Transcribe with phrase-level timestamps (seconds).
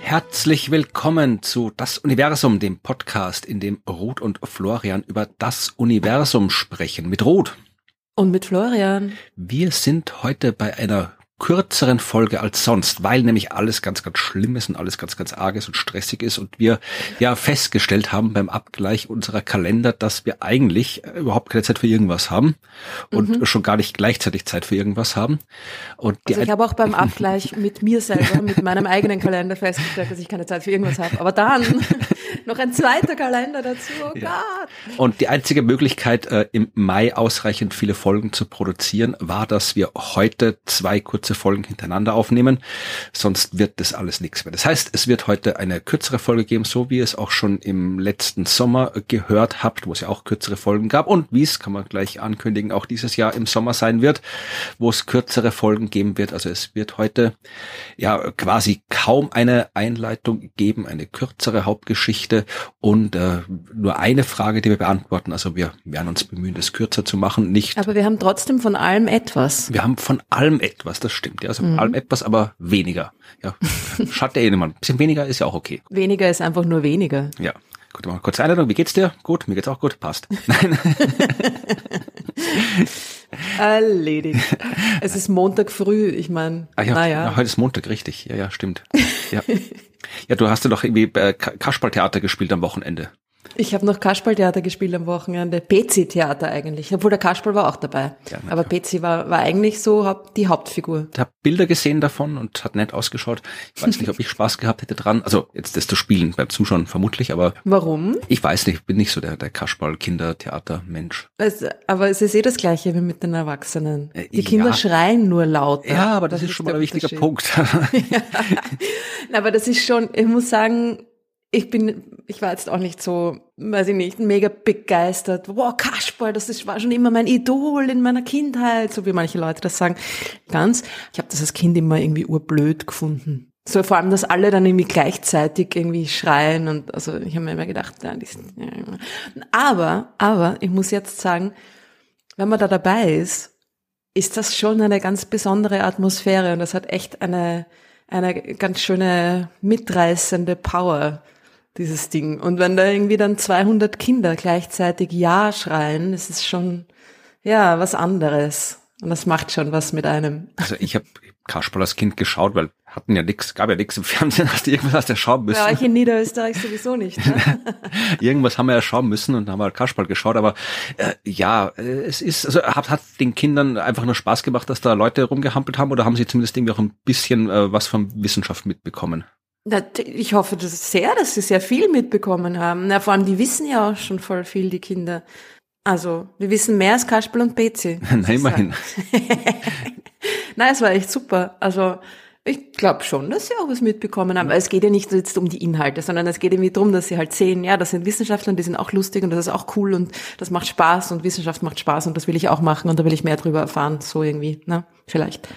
[0.00, 6.48] Herzlich willkommen zu Das Universum, dem Podcast, in dem Ruth und Florian über das Universum
[6.48, 7.10] sprechen.
[7.10, 7.54] Mit Ruth.
[8.14, 9.12] Und mit Florian.
[9.36, 14.56] Wir sind heute bei einer kürzeren Folge als sonst, weil nämlich alles ganz, ganz schlimm
[14.56, 16.80] ist und alles ganz, ganz arges und stressig ist und wir
[17.18, 22.30] ja festgestellt haben beim Abgleich unserer Kalender, dass wir eigentlich überhaupt keine Zeit für irgendwas
[22.30, 22.54] haben
[23.10, 23.46] und mhm.
[23.46, 25.38] schon gar nicht gleichzeitig Zeit für irgendwas haben.
[25.98, 30.10] Und also ich habe auch beim Abgleich mit mir selber, mit meinem eigenen Kalender festgestellt,
[30.10, 31.20] dass ich keine Zeit für irgendwas habe.
[31.20, 31.64] Aber dann
[32.46, 34.42] noch ein zweiter Kalender dazu, oh ja.
[34.86, 34.98] Gott.
[34.98, 39.90] Und die einzige Möglichkeit, äh, im Mai ausreichend viele Folgen zu produzieren, war, dass wir
[39.96, 42.58] heute zwei kurze kurze Folgen hintereinander aufnehmen.
[43.12, 44.52] Sonst wird das alles nichts mehr.
[44.52, 47.98] Das heißt, es wird heute eine kürzere Folge geben, so wie es auch schon im
[47.98, 51.72] letzten Sommer gehört habt, wo es ja auch kürzere Folgen gab und wie es, kann
[51.72, 54.20] man gleich ankündigen, auch dieses Jahr im Sommer sein wird,
[54.78, 56.34] wo es kürzere Folgen geben wird.
[56.34, 57.32] Also es wird heute
[57.96, 62.35] ja quasi kaum eine Einleitung geben, eine kürzere Hauptgeschichte
[62.80, 63.38] und äh,
[63.74, 65.32] nur eine Frage, die wir beantworten.
[65.32, 67.52] Also wir werden uns bemühen, das kürzer zu machen.
[67.52, 67.78] Nicht.
[67.78, 69.72] Aber wir haben trotzdem von allem etwas.
[69.72, 71.00] Wir haben von allem etwas.
[71.00, 71.42] Das stimmt.
[71.42, 71.78] Ja, also mhm.
[71.78, 73.12] allem etwas, aber weniger.
[73.42, 73.54] Ja,
[74.10, 74.76] schadet ja eh niemand.
[74.76, 75.82] Ein bisschen weniger ist ja auch okay.
[75.90, 77.30] Weniger ist einfach nur weniger.
[77.38, 77.52] Ja.
[77.92, 78.68] Gut, mal kurze Einladung.
[78.68, 79.12] Wie geht's dir?
[79.22, 80.00] Gut, mir geht's auch gut.
[80.00, 80.28] Passt.
[80.46, 80.78] Nein.
[83.58, 84.56] Erledigt.
[85.00, 87.24] Es ist Montag früh, ich meine, ah, ja, naja.
[87.24, 88.26] Ja, heute ist Montag, richtig.
[88.26, 88.84] Ja, ja, stimmt.
[89.30, 89.40] Ja,
[90.28, 93.10] ja du hast ja doch irgendwie äh, Kasperltheater gespielt am Wochenende.
[93.58, 98.14] Ich habe noch Kasperltheater gespielt am Wochenende, PC-Theater eigentlich, obwohl der Kasperl war auch dabei.
[98.30, 101.08] Ja, Aber PC war, war eigentlich so die Hauptfigur.
[101.12, 103.42] Ich habe Bilder gesehen davon und hat nett ausgeschaut.
[103.74, 105.22] Ich weiß nicht, ob ich Spaß gehabt hätte dran.
[105.22, 107.54] Also jetzt das zu spielen, beim Zuschauen vermutlich, aber...
[107.64, 108.16] Warum?
[108.28, 111.28] Ich weiß nicht, ich bin nicht so der, der Kasperl-Kindertheater-Mensch.
[111.86, 114.10] aber es ist eh das Gleiche wie mit den Erwachsenen.
[114.14, 114.74] Äh, die Kinder ja.
[114.74, 115.88] schreien nur lauter.
[115.88, 117.56] Ja, aber das, das ist schon mal ein wichtiger Punkt.
[118.10, 118.22] ja.
[119.32, 120.98] Aber das ist schon, ich muss sagen,
[121.56, 125.48] ich bin, ich war jetzt auch nicht so, weiß ich nicht, mega begeistert.
[125.48, 129.38] Wow, Kasperl, das ist, war schon immer mein Idol in meiner Kindheit, so wie manche
[129.38, 129.96] Leute das sagen.
[130.48, 133.52] Ganz, ich habe das als Kind immer irgendwie urblöd gefunden.
[133.66, 137.52] So vor allem, dass alle dann irgendwie gleichzeitig irgendwie schreien und also ich habe mir
[137.52, 138.68] immer gedacht, ja, die sind, ja.
[139.50, 141.52] aber, aber ich muss jetzt sagen,
[142.36, 143.54] wenn man da dabei ist,
[144.14, 147.66] ist das schon eine ganz besondere Atmosphäre und das hat echt eine
[148.08, 151.22] eine ganz schöne mitreißende Power
[151.78, 152.40] dieses Ding.
[152.40, 156.86] Und wenn da irgendwie dann 200 Kinder gleichzeitig Ja schreien, ist es schon,
[157.42, 158.80] ja, was anderes.
[159.02, 160.48] Und das macht schon was mit einem.
[160.56, 161.04] Also ich habe
[161.46, 164.70] Kasperl als Kind geschaut, weil hatten ja nichts, gab ja nichts im Fernsehen, hast du
[164.70, 165.58] irgendwas hast ja schauen müssen.
[165.58, 167.24] Ja, ich in Niederösterreich sowieso nicht.
[167.24, 167.60] Ne?
[168.20, 170.54] irgendwas haben wir ja schauen müssen und haben halt Kasperl geschaut, aber
[170.96, 174.80] äh, ja, äh, es ist, also hat, hat den Kindern einfach nur Spaß gemacht, dass
[174.80, 178.10] da Leute rumgehampelt haben oder haben sie zumindest irgendwie auch ein bisschen äh, was von
[178.22, 179.24] Wissenschaft mitbekommen?
[179.98, 182.86] Ich hoffe das sehr, dass sie sehr viel mitbekommen haben.
[182.86, 185.22] Na, vor allem, die wissen ja auch schon voll viel, die Kinder.
[185.84, 188.00] Also, wir wissen mehr als Kasperl und Betsy.
[188.10, 188.74] Nein, immerhin.
[190.56, 191.56] Nein, es war echt super.
[191.60, 191.98] Also,
[192.46, 194.48] ich glaube schon, dass sie auch was mitbekommen haben.
[194.48, 197.08] Weil es geht ja nicht jetzt um die Inhalte, sondern es geht irgendwie darum, dass
[197.08, 199.52] sie halt sehen, ja, das sind Wissenschaftler und die sind auch lustig und das ist
[199.52, 202.60] auch cool und das macht Spaß und Wissenschaft macht Spaß und das will ich auch
[202.60, 204.84] machen und da will ich mehr drüber erfahren, so irgendwie, ne?
[205.08, 205.48] Vielleicht.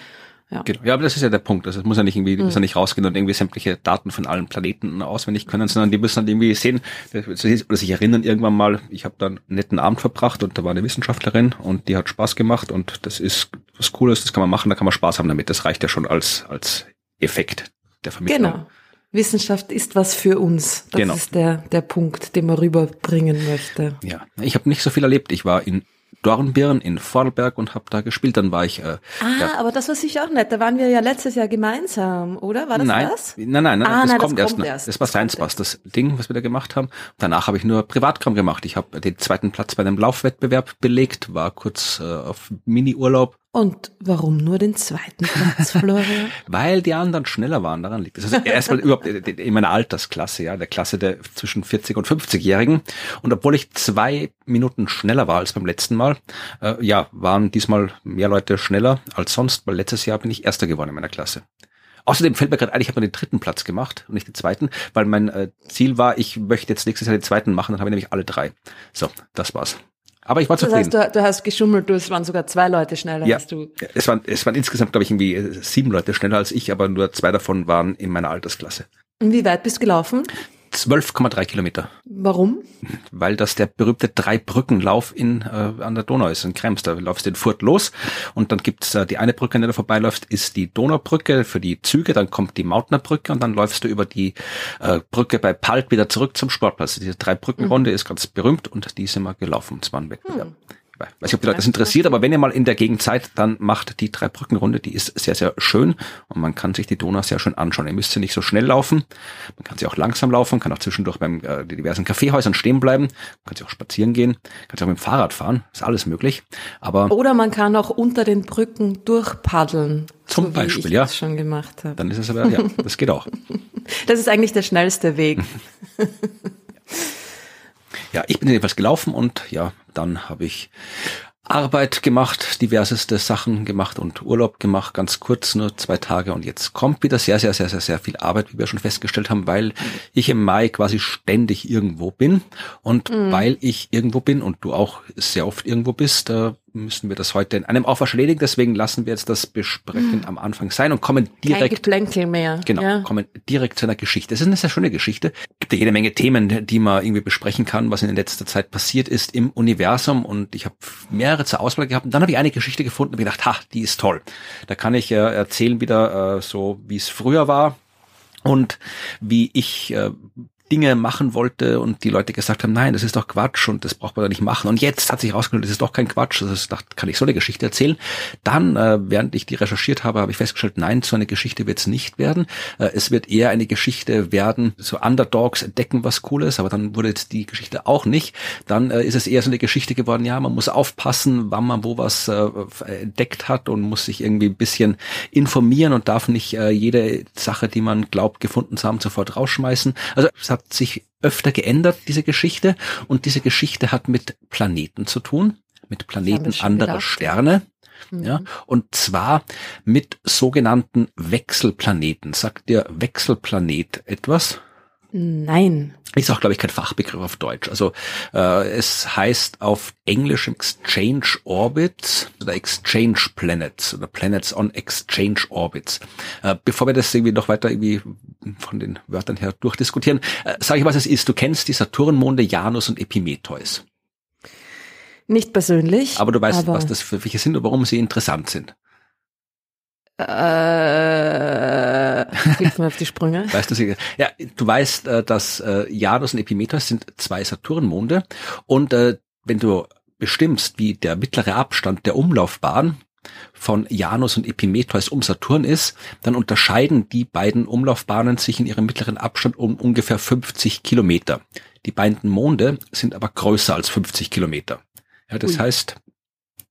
[0.50, 0.62] Ja.
[0.62, 0.80] Genau.
[0.84, 1.66] ja, aber das ist ja der Punkt.
[1.66, 4.10] Also es muss ja nicht irgendwie, die müssen ja nicht rausgehen und irgendwie sämtliche Daten
[4.10, 6.80] von allen Planeten auswendig können, sondern die müssen dann irgendwie sehen
[7.12, 10.72] oder sich erinnern irgendwann mal, ich habe da einen netten Abend verbracht und da war
[10.72, 14.50] eine Wissenschaftlerin und die hat Spaß gemacht und das ist was Cooles, das kann man
[14.50, 15.50] machen, da kann man Spaß haben damit.
[15.50, 16.86] Das reicht ja schon als, als
[17.20, 17.70] Effekt
[18.04, 18.52] der Vermittlung.
[18.52, 18.66] Genau.
[19.12, 20.86] Wissenschaft ist was für uns.
[20.90, 21.14] Das genau.
[21.14, 23.96] ist der, der Punkt, den man rüberbringen möchte.
[24.04, 25.32] Ja, ich habe nicht so viel erlebt.
[25.32, 25.82] Ich war in
[26.22, 28.36] Dornbirn in Vorarlberg und habe da gespielt.
[28.36, 28.80] Dann war ich.
[28.80, 29.58] Äh, ah, ja.
[29.58, 30.52] aber das war sicher auch nett.
[30.52, 32.68] Da waren wir ja letztes Jahr gemeinsam, oder?
[32.68, 33.34] War das nein, das?
[33.36, 34.88] Nein, nein, nein, ah, das, nein kommt, das erst, kommt erst.
[34.88, 36.88] Das war Science Bus, das Ding, was wir da gemacht haben.
[37.18, 38.64] Danach habe ich nur Privatkram gemacht.
[38.64, 43.90] Ich habe den zweiten Platz bei einem Laufwettbewerb belegt, war kurz äh, auf Mini-Urlaub und
[43.98, 46.30] warum nur den zweiten Platz, Florian?
[46.46, 48.24] Weil die anderen schneller waren, daran liegt es.
[48.24, 52.82] Also erstmal überhaupt in meiner Altersklasse, ja, der Klasse der zwischen 40 und 50-Jährigen.
[53.22, 56.16] Und obwohl ich zwei Minuten schneller war als beim letzten Mal,
[56.62, 60.68] äh, ja, waren diesmal mehr Leute schneller als sonst, weil letztes Jahr bin ich Erster
[60.68, 61.42] geworden in meiner Klasse.
[62.04, 64.34] Außerdem fällt mir gerade ein, ich habe nur den dritten Platz gemacht und nicht den
[64.34, 67.80] zweiten, weil mein äh, Ziel war, ich möchte jetzt nächstes Jahr den zweiten machen, dann
[67.80, 68.52] habe ich nämlich alle drei.
[68.92, 69.76] So, das war's.
[70.30, 70.90] Aber ich war zufrieden.
[70.90, 73.48] Das heißt, du, du hast geschummelt, du, es waren sogar zwei Leute schneller ja, als
[73.48, 73.66] du.
[73.94, 77.10] Es waren, es waren insgesamt, glaube ich, irgendwie sieben Leute schneller als ich, aber nur
[77.10, 78.84] zwei davon waren in meiner Altersklasse.
[79.20, 80.22] Und wie weit bist du gelaufen?
[80.86, 81.90] 12,3 Kilometer.
[82.04, 82.58] Warum?
[83.10, 86.82] Weil das der berühmte Drei-Brücken-Lauf in, äh, an der Donau ist, in Krems.
[86.82, 87.92] Da läufst du in Furt los
[88.34, 91.60] und dann gibt's äh, die eine Brücke, an der du vorbeiläufst, ist die Donaubrücke für
[91.60, 94.34] die Züge, dann kommt die Mautnerbrücke und dann läufst du über die
[94.80, 96.96] äh, Brücke bei Palt wieder zurück zum Sportplatz.
[96.96, 97.94] Diese Drei-Brücken-Runde mhm.
[97.94, 99.78] ist ganz berühmt und die sind wir gelaufen.
[99.80, 100.48] Das war ein Wettbewerb.
[100.48, 100.54] Hm
[101.00, 103.30] weiß nicht, ob die Leute das interessiert, aber wenn ihr mal in der Gegend seid,
[103.34, 105.94] dann macht die Dreibrückenrunde, die ist sehr, sehr schön
[106.28, 107.86] und man kann sich die Donau sehr schön anschauen.
[107.86, 109.04] Ihr müsst sie nicht so schnell laufen,
[109.56, 113.04] man kann sie auch langsam laufen, kann auch zwischendurch beim äh, diversen Kaffeehäusern stehen bleiben,
[113.04, 114.36] man kann sie auch spazieren gehen,
[114.68, 116.42] kann sie auch mit dem Fahrrad fahren, ist alles möglich.
[116.80, 120.06] Aber Oder man kann auch unter den Brücken durchpaddeln.
[120.26, 121.02] Zum so Beispiel, ich ja.
[121.02, 121.96] Das schon gemacht habe.
[121.96, 123.26] Dann ist es aber, ja, das geht auch.
[124.06, 125.40] Das ist eigentlich der schnellste Weg.
[128.12, 130.70] ja, ich bin jedenfalls gelaufen und ja, dann habe ich
[131.50, 136.74] Arbeit gemacht, diverseste Sachen gemacht und Urlaub gemacht, ganz kurz, nur zwei Tage und jetzt
[136.74, 139.72] kommt wieder sehr, sehr, sehr, sehr, sehr viel Arbeit, wie wir schon festgestellt haben, weil
[140.14, 142.42] ich im Mai quasi ständig irgendwo bin
[142.82, 143.32] und mhm.
[143.32, 147.34] weil ich irgendwo bin und du auch sehr oft irgendwo bist, äh, müssen wir das
[147.34, 148.38] heute in einem Aufwasch erledigen.
[148.40, 151.86] Deswegen lassen wir jetzt das Besprechen am Anfang sein und kommen direkt.
[152.30, 152.60] Mehr.
[152.64, 153.00] Genau, ja.
[153.00, 154.34] kommen direkt zu einer Geschichte.
[154.34, 155.32] Es ist eine sehr schöne Geschichte.
[155.34, 158.70] Es gibt ja jede Menge Themen, die man irgendwie besprechen kann, was in letzter Zeit
[158.70, 160.24] passiert ist im Universum.
[160.24, 160.76] Und ich habe
[161.10, 162.04] mehrere zur Auswahl gehabt.
[162.04, 164.22] Und dann habe ich eine Geschichte gefunden und gedacht, ha, die ist toll.
[164.66, 167.76] Da kann ich äh, erzählen wieder äh, so, wie es früher war
[168.42, 168.78] und
[169.20, 170.10] wie ich äh,
[170.70, 173.94] Dinge machen wollte und die Leute gesagt haben, nein, das ist doch Quatsch und das
[173.94, 174.68] braucht man doch nicht machen.
[174.68, 176.42] Und jetzt hat sich herausgestellt, das ist doch kein Quatsch.
[176.42, 177.96] Das ist, kann ich so eine Geschichte erzählen.
[178.44, 181.78] Dann, äh, während ich die recherchiert habe, habe ich festgestellt, nein, so eine Geschichte wird
[181.78, 182.46] es nicht werden.
[182.78, 187.08] Äh, es wird eher eine Geschichte werden, so Underdogs entdecken was Cooles, aber dann wurde
[187.08, 188.34] jetzt die Geschichte auch nicht.
[188.66, 191.84] Dann äh, ist es eher so eine Geschichte geworden, ja, man muss aufpassen, wann man
[191.84, 192.48] wo was äh,
[192.86, 194.96] entdeckt hat und muss sich irgendwie ein bisschen
[195.30, 199.94] informieren und darf nicht äh, jede Sache, die man glaubt, gefunden zu haben, sofort rausschmeißen.
[200.14, 202.76] Also es hat hat sich öfter geändert, diese Geschichte.
[203.08, 205.58] Und diese Geschichte hat mit Planeten zu tun,
[205.88, 207.02] mit Planeten anderer gedacht.
[207.02, 207.62] Sterne.
[208.10, 208.22] Mhm.
[208.24, 209.44] Ja, und zwar
[209.84, 212.32] mit sogenannten Wechselplaneten.
[212.32, 214.60] Sagt dir Wechselplanet etwas?
[215.12, 215.94] Nein.
[216.16, 217.68] Ist auch, glaube ich, kein Fachbegriff auf Deutsch.
[217.68, 217.92] Also
[218.34, 226.00] äh, es heißt auf Englisch Exchange Orbits oder Exchange Planets oder Planets on Exchange Orbits.
[226.42, 228.02] Äh, bevor wir das irgendwie noch weiter irgendwie
[228.58, 231.28] von den Wörtern her durchdiskutieren, äh, sage ich, was es ist.
[231.28, 233.84] Du kennst die Saturnmonde Janus und Epimetheus.
[235.28, 236.18] Nicht persönlich.
[236.18, 238.74] Aber du weißt, aber was das für welche sind und warum sie interessant sind.
[240.18, 240.24] Äh,
[242.58, 243.46] hilf mir auf die Sprünge.
[243.52, 243.96] Weißt du sicher?
[244.16, 248.24] Ja, du weißt, äh, dass äh, Janus und Epimetheus sind zwei Saturnmonde
[248.66, 249.86] und äh, wenn du
[250.18, 252.98] bestimmst, wie der mittlere Abstand der Umlaufbahn
[253.52, 258.86] von Janus und Epimetheus um Saturn ist, dann unterscheiden die beiden Umlaufbahnen sich in ihrem
[258.86, 261.40] mittleren Abstand um ungefähr 50 Kilometer.
[261.86, 264.82] Die beiden Monde sind aber größer als 50 Kilometer.
[265.30, 265.58] Ja, das Ui.
[265.58, 265.96] heißt,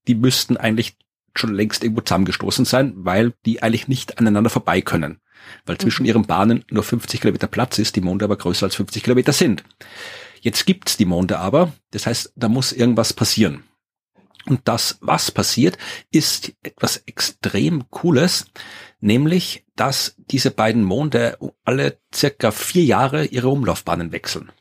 [0.07, 0.97] die müssten eigentlich
[1.35, 5.21] schon längst irgendwo zusammengestoßen sein, weil die eigentlich nicht aneinander vorbei können.
[5.65, 9.03] Weil zwischen ihren Bahnen nur 50 Kilometer Platz ist, die Monde aber größer als 50
[9.03, 9.63] Kilometer sind.
[10.41, 13.63] Jetzt gibt's die Monde aber, das heißt, da muss irgendwas passieren.
[14.45, 15.77] Und das, was passiert,
[16.12, 18.45] ist etwas extrem Cooles,
[19.00, 24.51] nämlich, dass diese beiden Monde alle circa vier Jahre ihre Umlaufbahnen wechseln.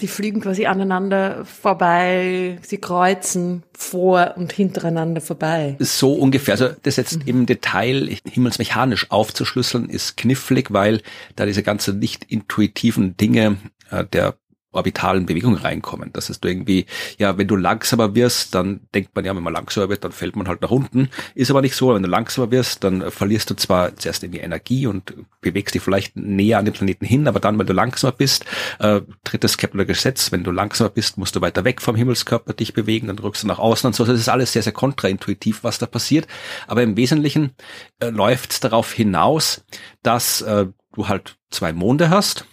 [0.00, 5.76] Die fliegen quasi aneinander vorbei, sie kreuzen vor und hintereinander vorbei.
[5.78, 6.52] So ungefähr.
[6.52, 7.22] Also das jetzt mhm.
[7.26, 11.00] im Detail himmelsmechanisch aufzuschlüsseln ist knifflig, weil
[11.34, 13.56] da diese ganze nicht intuitiven Dinge
[13.90, 14.34] äh, der
[14.76, 16.10] orbitalen Bewegung reinkommen.
[16.12, 16.86] Das heißt, irgendwie,
[17.18, 20.36] ja, wenn du langsamer wirst, dann denkt man ja, wenn man langsamer wird, dann fällt
[20.36, 21.08] man halt nach unten.
[21.34, 21.94] Ist aber nicht so.
[21.94, 26.16] Wenn du langsamer wirst, dann verlierst du zwar zuerst irgendwie Energie und bewegst dich vielleicht
[26.16, 28.44] näher an den Planeten hin, aber dann, wenn du langsamer bist,
[28.78, 30.32] äh, tritt das Kepler Gesetz.
[30.32, 33.46] Wenn du langsamer bist, musst du weiter weg vom Himmelskörper dich bewegen, dann drückst du
[33.46, 34.04] nach außen und so.
[34.04, 36.26] Das ist alles sehr, sehr kontraintuitiv, was da passiert.
[36.66, 37.52] Aber im Wesentlichen
[38.00, 39.64] äh, läuft es darauf hinaus,
[40.02, 42.46] dass äh, du halt zwei Monde hast,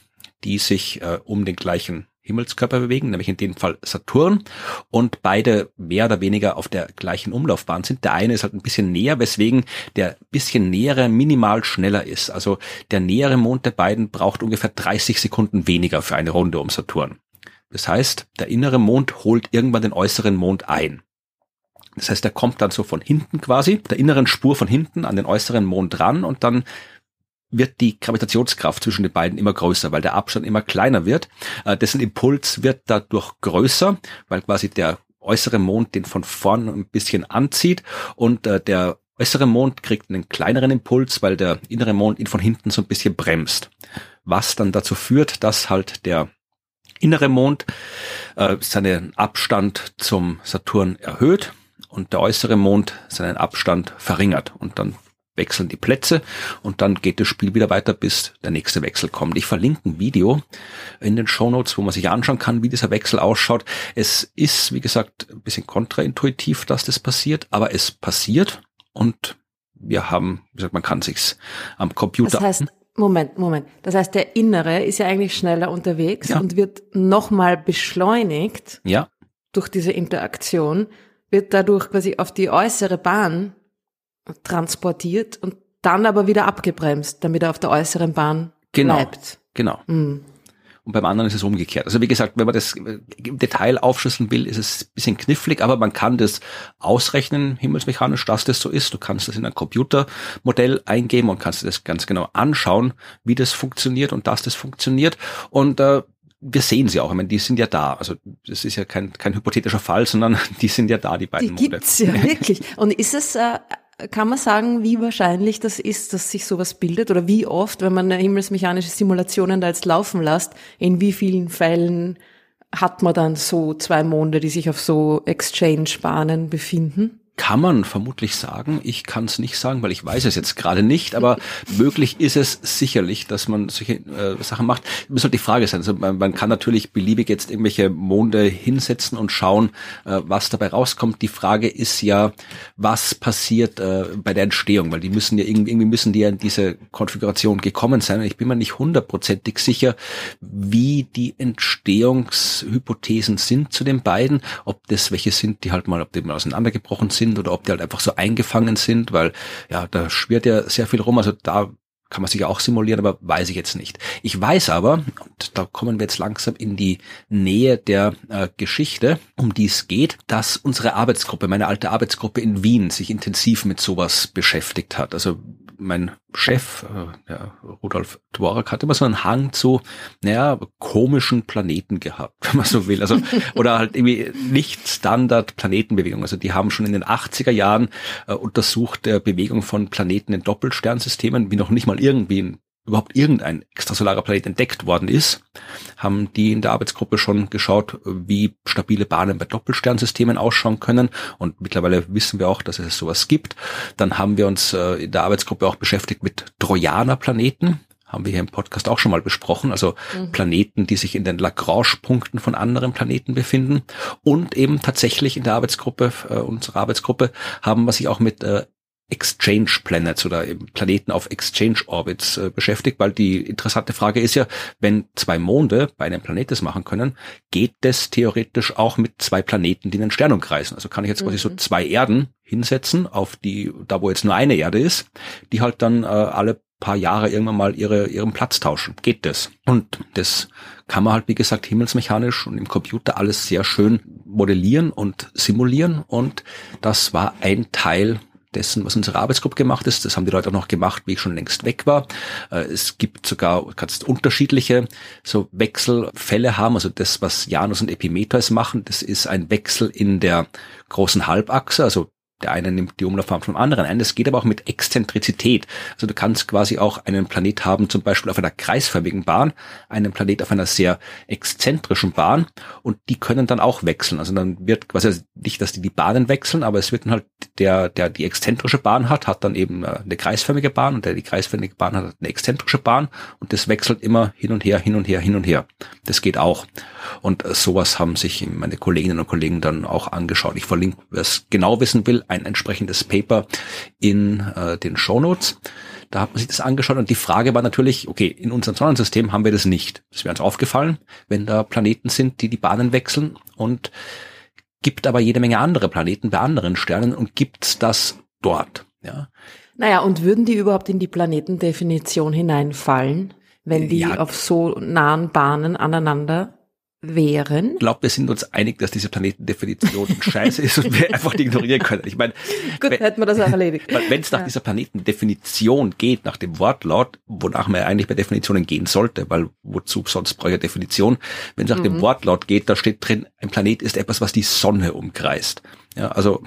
[0.44, 4.44] die sich äh, um den gleichen Himmelskörper bewegen, nämlich in dem Fall Saturn
[4.90, 8.04] und beide mehr oder weniger auf der gleichen Umlaufbahn sind.
[8.06, 9.66] Der eine ist halt ein bisschen näher, weswegen
[9.98, 12.30] der bisschen nähere minimal schneller ist.
[12.30, 12.60] Also
[12.92, 17.20] der nähere Mond der beiden braucht ungefähr 30 Sekunden weniger für eine Runde um Saturn.
[17.70, 21.02] Das heißt, der innere Mond holt irgendwann den äußeren Mond ein.
[21.96, 25.16] Das heißt, er kommt dann so von hinten quasi, der inneren Spur von hinten an
[25.16, 26.64] den äußeren Mond ran und dann
[27.58, 31.30] wird die Gravitationskraft zwischen den beiden immer größer, weil der Abstand immer kleiner wird.
[31.66, 36.86] Äh, dessen Impuls wird dadurch größer, weil quasi der äußere Mond den von vorn ein
[36.86, 37.84] bisschen anzieht
[38.16, 42.40] und äh, der äußere Mond kriegt einen kleineren Impuls, weil der innere Mond ihn von
[42.40, 43.70] hinten so ein bisschen bremst.
[44.26, 46.30] was dann dazu führt, dass halt der
[47.00, 47.66] innere Mond
[48.36, 51.54] äh, seinen Abstand zum Saturn erhöht
[51.90, 54.96] und der äußere Mond seinen Abstand verringert und dann
[55.36, 56.22] wechseln die Plätze
[56.62, 59.38] und dann geht das Spiel wieder weiter, bis der nächste Wechsel kommt.
[59.38, 60.42] Ich verlinke ein Video
[61.00, 63.66] in den Show Notes, wo man sich anschauen kann, wie dieser Wechsel ausschaut.
[63.96, 68.62] Es ist, wie gesagt, ein bisschen kontraintuitiv, dass das passiert, aber es passiert
[68.94, 69.38] und
[69.74, 71.38] wir haben, wie gesagt, man kann sich's
[71.78, 72.32] am Computer.
[72.32, 73.68] Das heißt, Moment, Moment.
[73.82, 76.40] Das heißt, der Innere ist ja eigentlich schneller unterwegs ja.
[76.40, 78.82] und wird nochmal beschleunigt.
[78.84, 79.10] Ja.
[79.52, 80.88] Durch diese Interaktion,
[81.34, 83.56] wird dadurch quasi auf die äußere Bahn
[84.44, 89.40] transportiert und dann aber wieder abgebremst, damit er auf der äußeren Bahn genau, bleibt.
[89.54, 89.80] Genau.
[89.88, 90.24] Mhm.
[90.86, 91.86] Und beim anderen ist es umgekehrt.
[91.86, 95.62] Also wie gesagt, wenn man das im Detail aufschlüsseln will, ist es ein bisschen knifflig,
[95.62, 96.42] aber man kann das
[96.78, 98.94] ausrechnen, himmelsmechanisch, dass das so ist.
[98.94, 103.54] Du kannst das in ein Computermodell eingeben und kannst das ganz genau anschauen, wie das
[103.54, 105.18] funktioniert und dass das funktioniert.
[105.52, 106.02] Und äh,
[106.42, 107.12] wir sehen sie auch.
[107.12, 107.94] Ich meine, die sind ja da.
[107.94, 108.16] Also
[108.46, 111.70] das ist ja kein, kein hypothetischer Fall, sondern die sind ja da, die beiden Die
[111.70, 112.62] gibt's ja wirklich.
[112.76, 113.60] Und ist es äh,
[114.12, 117.94] kann man sagen, wie wahrscheinlich das ist, dass sich sowas bildet oder wie oft, wenn
[117.94, 122.18] man himmelsmechanische Simulationen da jetzt laufen lässt, in wie vielen Fällen
[122.74, 127.20] hat man dann so zwei Monde, die sich auf so Exchange-Bahnen befinden?
[127.36, 128.80] Kann man vermutlich sagen.
[128.84, 131.38] Ich kann es nicht sagen, weil ich weiß es jetzt gerade nicht, aber
[131.78, 134.84] möglich ist es sicherlich, dass man solche äh, Sachen macht.
[135.10, 135.80] Das halt die Frage sein.
[135.80, 139.72] Also man, man, kann natürlich beliebig jetzt irgendwelche Monde hinsetzen und schauen,
[140.06, 141.24] äh, was dabei rauskommt.
[141.24, 142.34] Die Frage ist ja,
[142.78, 146.30] was passiert äh, bei der Entstehung, weil die müssen ja irgendwie, irgendwie müssen die ja
[146.30, 148.20] in diese Konfiguration gekommen sein.
[148.20, 149.96] Und ich bin mir nicht hundertprozentig sicher,
[150.40, 156.12] wie die Entstehungshypothesen sind zu den beiden, ob das welche sind, die halt mal, ob
[156.12, 159.32] die mal auseinandergebrochen sind sind oder ob die halt einfach so eingefangen sind, weil
[159.70, 161.18] ja, da schwirrt ja sehr viel rum.
[161.18, 161.72] Also da
[162.10, 163.98] kann man sich auch simulieren, aber weiß ich jetzt nicht.
[164.22, 169.20] Ich weiß aber, und da kommen wir jetzt langsam in die Nähe der äh, Geschichte,
[169.36, 173.82] um die es geht, dass unsere Arbeitsgruppe, meine alte Arbeitsgruppe in Wien sich intensiv mit
[173.82, 175.16] sowas beschäftigt hat.
[175.16, 175.40] Also
[175.78, 179.82] mein Chef, äh, ja, Rudolf Dvorak, hat immer so einen Hang zu,
[180.24, 183.02] naja, komischen Planeten gehabt, wenn man so will.
[183.02, 183.20] Also,
[183.56, 186.22] oder halt irgendwie nicht Standard Planetenbewegung.
[186.22, 187.90] Also die haben schon in den 80er Jahren
[188.28, 193.16] äh, untersucht der Bewegung von Planeten in Doppelsternsystemen, wie noch nicht mal irgendwie ein überhaupt
[193.16, 195.42] irgendein extrasolarer Planet entdeckt worden ist,
[195.98, 201.10] haben die in der Arbeitsgruppe schon geschaut, wie stabile Bahnen bei Doppelsternsystemen ausschauen können.
[201.38, 203.56] Und mittlerweile wissen wir auch, dass es sowas gibt.
[203.96, 207.80] Dann haben wir uns äh, in der Arbeitsgruppe auch beschäftigt mit Trojaner-Planeten.
[208.06, 209.72] Haben wir hier im Podcast auch schon mal besprochen.
[209.72, 210.32] Also mhm.
[210.32, 213.84] Planeten, die sich in den Lagrange-Punkten von anderen Planeten befinden.
[214.24, 218.66] Und eben tatsächlich in der Arbeitsgruppe, äh, unserer Arbeitsgruppe, haben wir sich auch mit äh,
[219.10, 224.48] Exchange Planets oder Planeten auf Exchange Orbits äh, beschäftigt, weil die interessante Frage ist ja,
[224.80, 227.18] wenn zwei Monde bei einem Planet das machen können,
[227.52, 230.76] geht das theoretisch auch mit zwei Planeten, die einen Stern umkreisen.
[230.76, 231.26] Also kann ich jetzt mhm.
[231.26, 231.58] quasi so mhm.
[231.58, 235.08] zwei Erden hinsetzen auf die, da wo jetzt nur eine Erde ist,
[235.52, 238.96] die halt dann äh, alle paar Jahre irgendwann mal ihre, ihren Platz tauschen.
[239.02, 239.52] Geht das?
[239.66, 240.50] Und das
[240.88, 246.04] kann man halt, wie gesagt, himmelsmechanisch und im Computer alles sehr schön modellieren und simulieren.
[246.06, 246.44] Und
[246.82, 248.20] das war ein Teil
[248.56, 250.06] dessen, was unsere Arbeitsgruppe gemacht ist.
[250.06, 252.08] Das haben die Leute auch noch gemacht, wie ich schon längst weg war.
[252.52, 254.88] Äh, es gibt sogar, kannst unterschiedliche
[255.24, 256.76] so Wechselfälle haben.
[256.76, 260.48] Also das, was Janus und Epimetheus machen, das ist ein Wechsel in der
[260.90, 262.12] großen Halbachse, also
[262.44, 264.00] der eine nimmt die Umlaufbahn vom anderen ein.
[264.00, 265.66] Das geht aber auch mit Exzentrizität.
[265.96, 269.54] Also du kannst quasi auch einen Planet haben, zum Beispiel auf einer kreisförmigen Bahn,
[269.90, 272.48] einen Planet auf einer sehr exzentrischen Bahn
[272.82, 274.20] und die können dann auch wechseln.
[274.20, 277.26] Also dann wird quasi nicht, dass die die Bahnen wechseln, aber es wird dann halt
[277.60, 281.14] der, der die exzentrische Bahn hat, hat dann eben äh, eine kreisförmige Bahn und der
[281.14, 284.80] die kreisförmige Bahn hat, hat eine exzentrische Bahn und das wechselt immer hin und her,
[284.80, 285.66] hin und her, hin und her.
[286.06, 286.66] Das geht auch.
[287.22, 290.56] Und äh, sowas haben sich meine Kolleginnen und Kollegen dann auch angeschaut.
[290.56, 293.46] Ich verlinke, wer es genau wissen will, ein entsprechendes Paper
[294.00, 295.60] in äh, den Show Notes.
[296.10, 299.32] Da hat man sich das angeschaut und die Frage war natürlich, okay, in unserem Sonnensystem
[299.32, 300.04] haben wir das nicht.
[300.12, 303.92] Das wäre uns aufgefallen, wenn da Planeten sind, die die Bahnen wechseln und
[304.84, 309.30] gibt aber jede Menge andere Planeten bei anderen Sternen und gibt's das dort, ja.
[309.76, 313.34] Naja, und würden die überhaupt in die Planetendefinition hineinfallen,
[313.66, 314.20] wenn die ja.
[314.20, 316.60] auf so nahen Bahnen aneinander
[317.04, 317.74] wären.
[317.74, 321.44] Ich glaube, wir sind uns einig, dass diese Planetendefinition scheiße ist und wir einfach die
[321.44, 322.04] ignorieren können.
[322.06, 322.34] Ich meine,
[322.80, 323.88] gut, wenn, hätten wir das auch erledigt.
[324.10, 324.46] Wenn es nach ja.
[324.46, 329.50] dieser Planetendefinition geht, nach dem Wortlaut, wonach man ja eigentlich bei Definitionen gehen sollte, weil
[329.64, 331.18] wozu sonst brauche ich Definition?
[331.56, 331.84] Wenn es nach mhm.
[331.84, 335.62] dem Wortlaut geht, da steht drin, ein Planet ist etwas, was die Sonne umkreist.
[335.96, 336.42] Ja, also.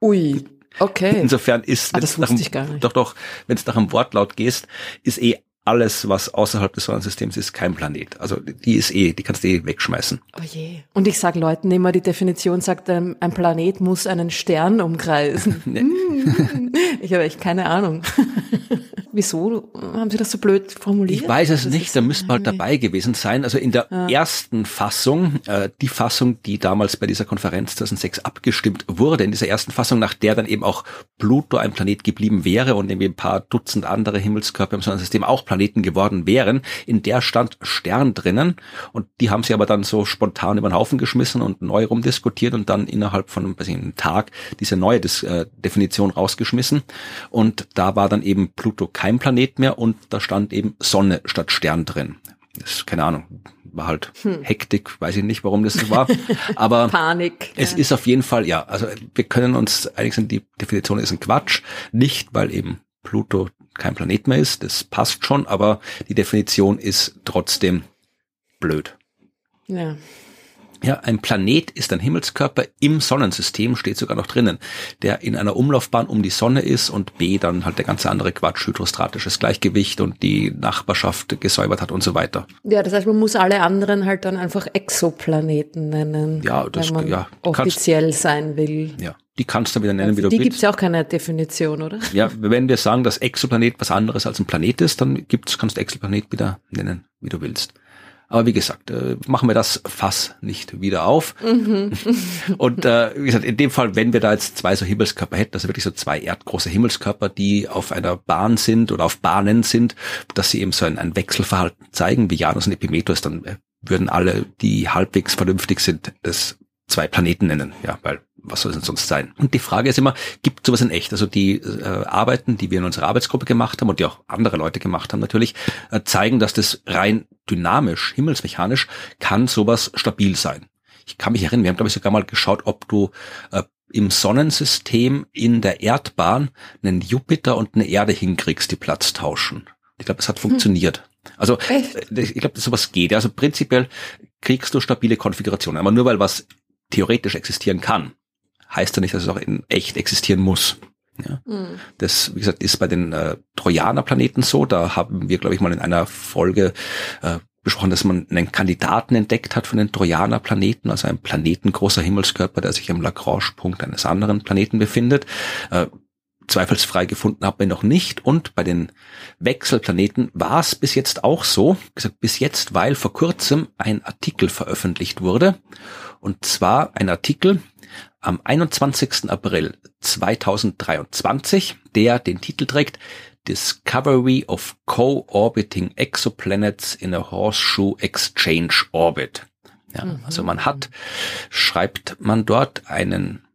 [0.00, 0.44] Ui.
[0.78, 1.18] Okay.
[1.18, 2.84] Insofern ist, ah, das wusste dem, ich gar nicht.
[2.84, 3.14] doch, doch,
[3.46, 4.68] wenn es nach dem Wortlaut gehst,
[5.02, 8.20] ist eh alles, was außerhalb des Sonnensystems ist, kein Planet.
[8.20, 10.20] Also die ist eh, die kannst du eh wegschmeißen.
[10.38, 10.80] Oh je.
[10.94, 15.62] Und ich sage Leuten immer, die Definition sagt, ähm, ein Planet muss einen Stern umkreisen.
[17.06, 18.02] ich habe echt keine Ahnung.
[19.12, 21.22] Wieso haben Sie das so blöd formuliert?
[21.22, 23.44] Ich weiß es das nicht, da müsste man halt dabei gewesen sein.
[23.44, 24.08] Also in der ja.
[24.08, 29.48] ersten Fassung, äh, die Fassung, die damals bei dieser Konferenz 2006 abgestimmt wurde, in dieser
[29.48, 30.84] ersten Fassung, nach der dann eben auch
[31.16, 35.46] Pluto ein Planet geblieben wäre und irgendwie ein paar Dutzend andere Himmelskörper im Sonnensystem auch
[35.46, 38.56] Planeten geworden wären, in der stand Stern drinnen
[38.92, 42.52] und die haben sie aber dann so spontan über den Haufen geschmissen und neu rumdiskutiert
[42.52, 46.82] und dann innerhalb von einem Tag diese neue Dis äh, Definition rausgeschmissen
[47.30, 51.52] und da war dann eben Pluto kein Planet mehr und da stand eben Sonne statt
[51.52, 52.16] Stern drin.
[52.58, 53.24] Das ist, keine Ahnung,
[53.64, 54.42] war halt hm.
[54.42, 56.08] Hektik, weiß ich nicht, warum das so war.
[56.56, 57.52] Aber Panik.
[57.56, 57.78] Es ja.
[57.78, 61.20] ist auf jeden Fall, ja, also wir können uns eigentlich sagen, die Definition ist ein
[61.20, 61.62] Quatsch.
[61.92, 67.20] Nicht, weil eben Pluto kein Planet mehr ist, das passt schon, aber die Definition ist
[67.24, 67.84] trotzdem
[68.58, 68.96] blöd.
[69.66, 69.96] Ja.
[70.82, 74.58] Ja, ein Planet ist ein Himmelskörper im Sonnensystem, steht sogar noch drinnen,
[75.02, 78.32] der in einer Umlaufbahn um die Sonne ist und B dann halt der ganze andere
[78.32, 82.46] Quatsch, hydrostratisches Gleichgewicht und die Nachbarschaft gesäubert hat und so weiter.
[82.64, 86.94] Ja, das heißt, man muss alle anderen halt dann einfach Exoplaneten nennen, ja, das, wenn
[86.94, 88.94] man ja, offiziell kannst, sein will.
[89.00, 90.44] Ja, die kannst du wieder nennen, also wie du die willst.
[90.44, 91.98] Die gibt's ja auch keine Definition, oder?
[92.12, 95.76] Ja, wenn wir sagen, dass Exoplanet was anderes als ein Planet ist, dann gibt's, kannst
[95.76, 97.74] du Exoplanet wieder nennen, wie du willst.
[98.28, 101.34] Aber wie gesagt, äh, machen wir das Fass nicht wieder auf.
[101.44, 101.92] Mhm.
[102.58, 105.54] Und äh, wie gesagt, in dem Fall, wenn wir da jetzt zwei so Himmelskörper hätten,
[105.54, 109.94] also wirklich so zwei erdgroße Himmelskörper, die auf einer Bahn sind oder auf Bahnen sind,
[110.34, 114.08] dass sie eben so ein, ein Wechselverhalten zeigen, wie Janus und Epimetheus, dann äh, würden
[114.08, 118.84] alle, die halbwegs vernünftig sind, das zwei Planeten nennen, ja, weil was soll es denn
[118.84, 119.34] sonst sein?
[119.38, 121.12] Und die Frage ist immer, gibt sowas in echt?
[121.12, 124.56] Also die äh, Arbeiten, die wir in unserer Arbeitsgruppe gemacht haben und die auch andere
[124.56, 125.54] Leute gemacht haben natürlich,
[125.90, 128.86] äh, zeigen, dass das rein dynamisch, himmelsmechanisch,
[129.18, 130.66] kann sowas stabil sein.
[131.06, 133.10] Ich kann mich erinnern, wir haben glaube ich sogar mal geschaut, ob du
[133.50, 133.62] äh,
[133.92, 136.50] im Sonnensystem in der Erdbahn
[136.82, 139.68] einen Jupiter und eine Erde hinkriegst, die Platz tauschen.
[139.98, 140.50] Ich glaube, es hat hm.
[140.50, 140.98] funktioniert.
[140.98, 141.32] Hm.
[141.36, 141.96] Also Echt?
[142.12, 143.12] Äh, ich glaube, dass sowas geht.
[143.12, 143.88] Also prinzipiell
[144.40, 145.80] kriegst du stabile Konfigurationen.
[145.80, 146.46] Aber nur weil was
[146.90, 148.12] theoretisch existieren kann,
[148.74, 150.76] heißt ja nicht, dass es auch in echt existieren muss.
[151.24, 151.40] Ja.
[151.46, 151.78] Mhm.
[151.98, 154.66] Das, wie gesagt, ist bei den äh, Trojaner-Planeten so.
[154.66, 156.72] Da haben wir, glaube ich, mal in einer Folge
[157.22, 162.60] äh, besprochen, dass man einen Kandidaten entdeckt hat von den Trojaner-Planeten, also ein planetengroßer Himmelskörper,
[162.60, 165.26] der sich am Lagrange-Punkt eines anderen Planeten befindet.
[165.70, 165.86] Äh,
[166.48, 168.24] zweifelsfrei gefunden haben wir noch nicht.
[168.24, 168.92] Und bei den
[169.38, 174.48] Wechselplaneten war es bis jetzt auch so, gesagt, bis jetzt, weil vor kurzem ein Artikel
[174.48, 175.56] veröffentlicht wurde.
[176.20, 177.62] Und zwar ein Artikel,
[178.20, 179.30] am 21.
[179.30, 182.98] April 2023, der den Titel trägt
[183.46, 189.46] Discovery of Co-Orbiting Exoplanets in a Horseshoe Exchange Orbit.
[189.94, 190.20] Ja, mhm.
[190.24, 190.90] Also man hat,
[191.50, 193.46] schreibt man dort einen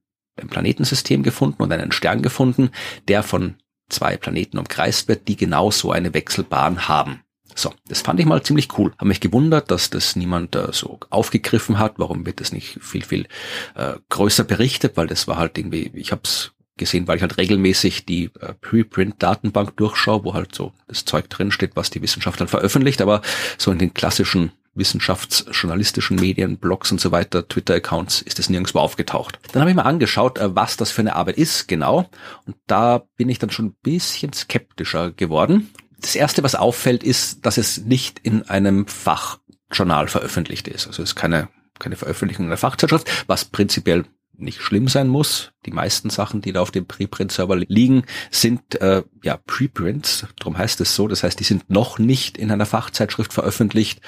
[0.41, 2.71] ein Planetensystem gefunden und einen Stern gefunden,
[3.07, 3.55] der von
[3.89, 7.23] zwei Planeten umkreist wird, die genau so eine Wechselbahn haben.
[7.55, 8.93] So, das fand ich mal ziemlich cool.
[8.97, 11.93] Habe mich gewundert, dass das niemand äh, so aufgegriffen hat.
[11.97, 13.27] Warum wird das nicht viel, viel
[13.75, 14.97] äh, größer berichtet?
[14.97, 18.53] Weil das war halt irgendwie, ich habe es gesehen, weil ich halt regelmäßig die äh,
[18.59, 23.01] Preprint-Datenbank durchschaue, wo halt so das Zeug drinsteht, was die Wissenschaft dann veröffentlicht.
[23.01, 23.21] Aber
[23.57, 29.37] so in den klassischen wissenschaftsjournalistischen Medien, Blogs und so weiter, Twitter-Accounts ist das nirgendwo aufgetaucht.
[29.51, 32.09] Dann habe ich mal angeschaut, äh, was das für eine Arbeit ist, genau.
[32.45, 35.69] Und da bin ich dann schon ein bisschen skeptischer geworden
[36.01, 40.87] das erste, was auffällt, ist, dass es nicht in einem Fachjournal veröffentlicht ist.
[40.87, 44.05] Also es ist keine, keine Veröffentlichung in der Fachzeitschrift, was prinzipiell
[44.41, 45.51] nicht schlimm sein muss.
[45.65, 50.25] Die meisten Sachen, die da auf dem Preprint-Server liegen, sind äh, ja Preprints.
[50.39, 51.07] Darum heißt es so.
[51.07, 54.01] Das heißt, die sind noch nicht in einer Fachzeitschrift veröffentlicht.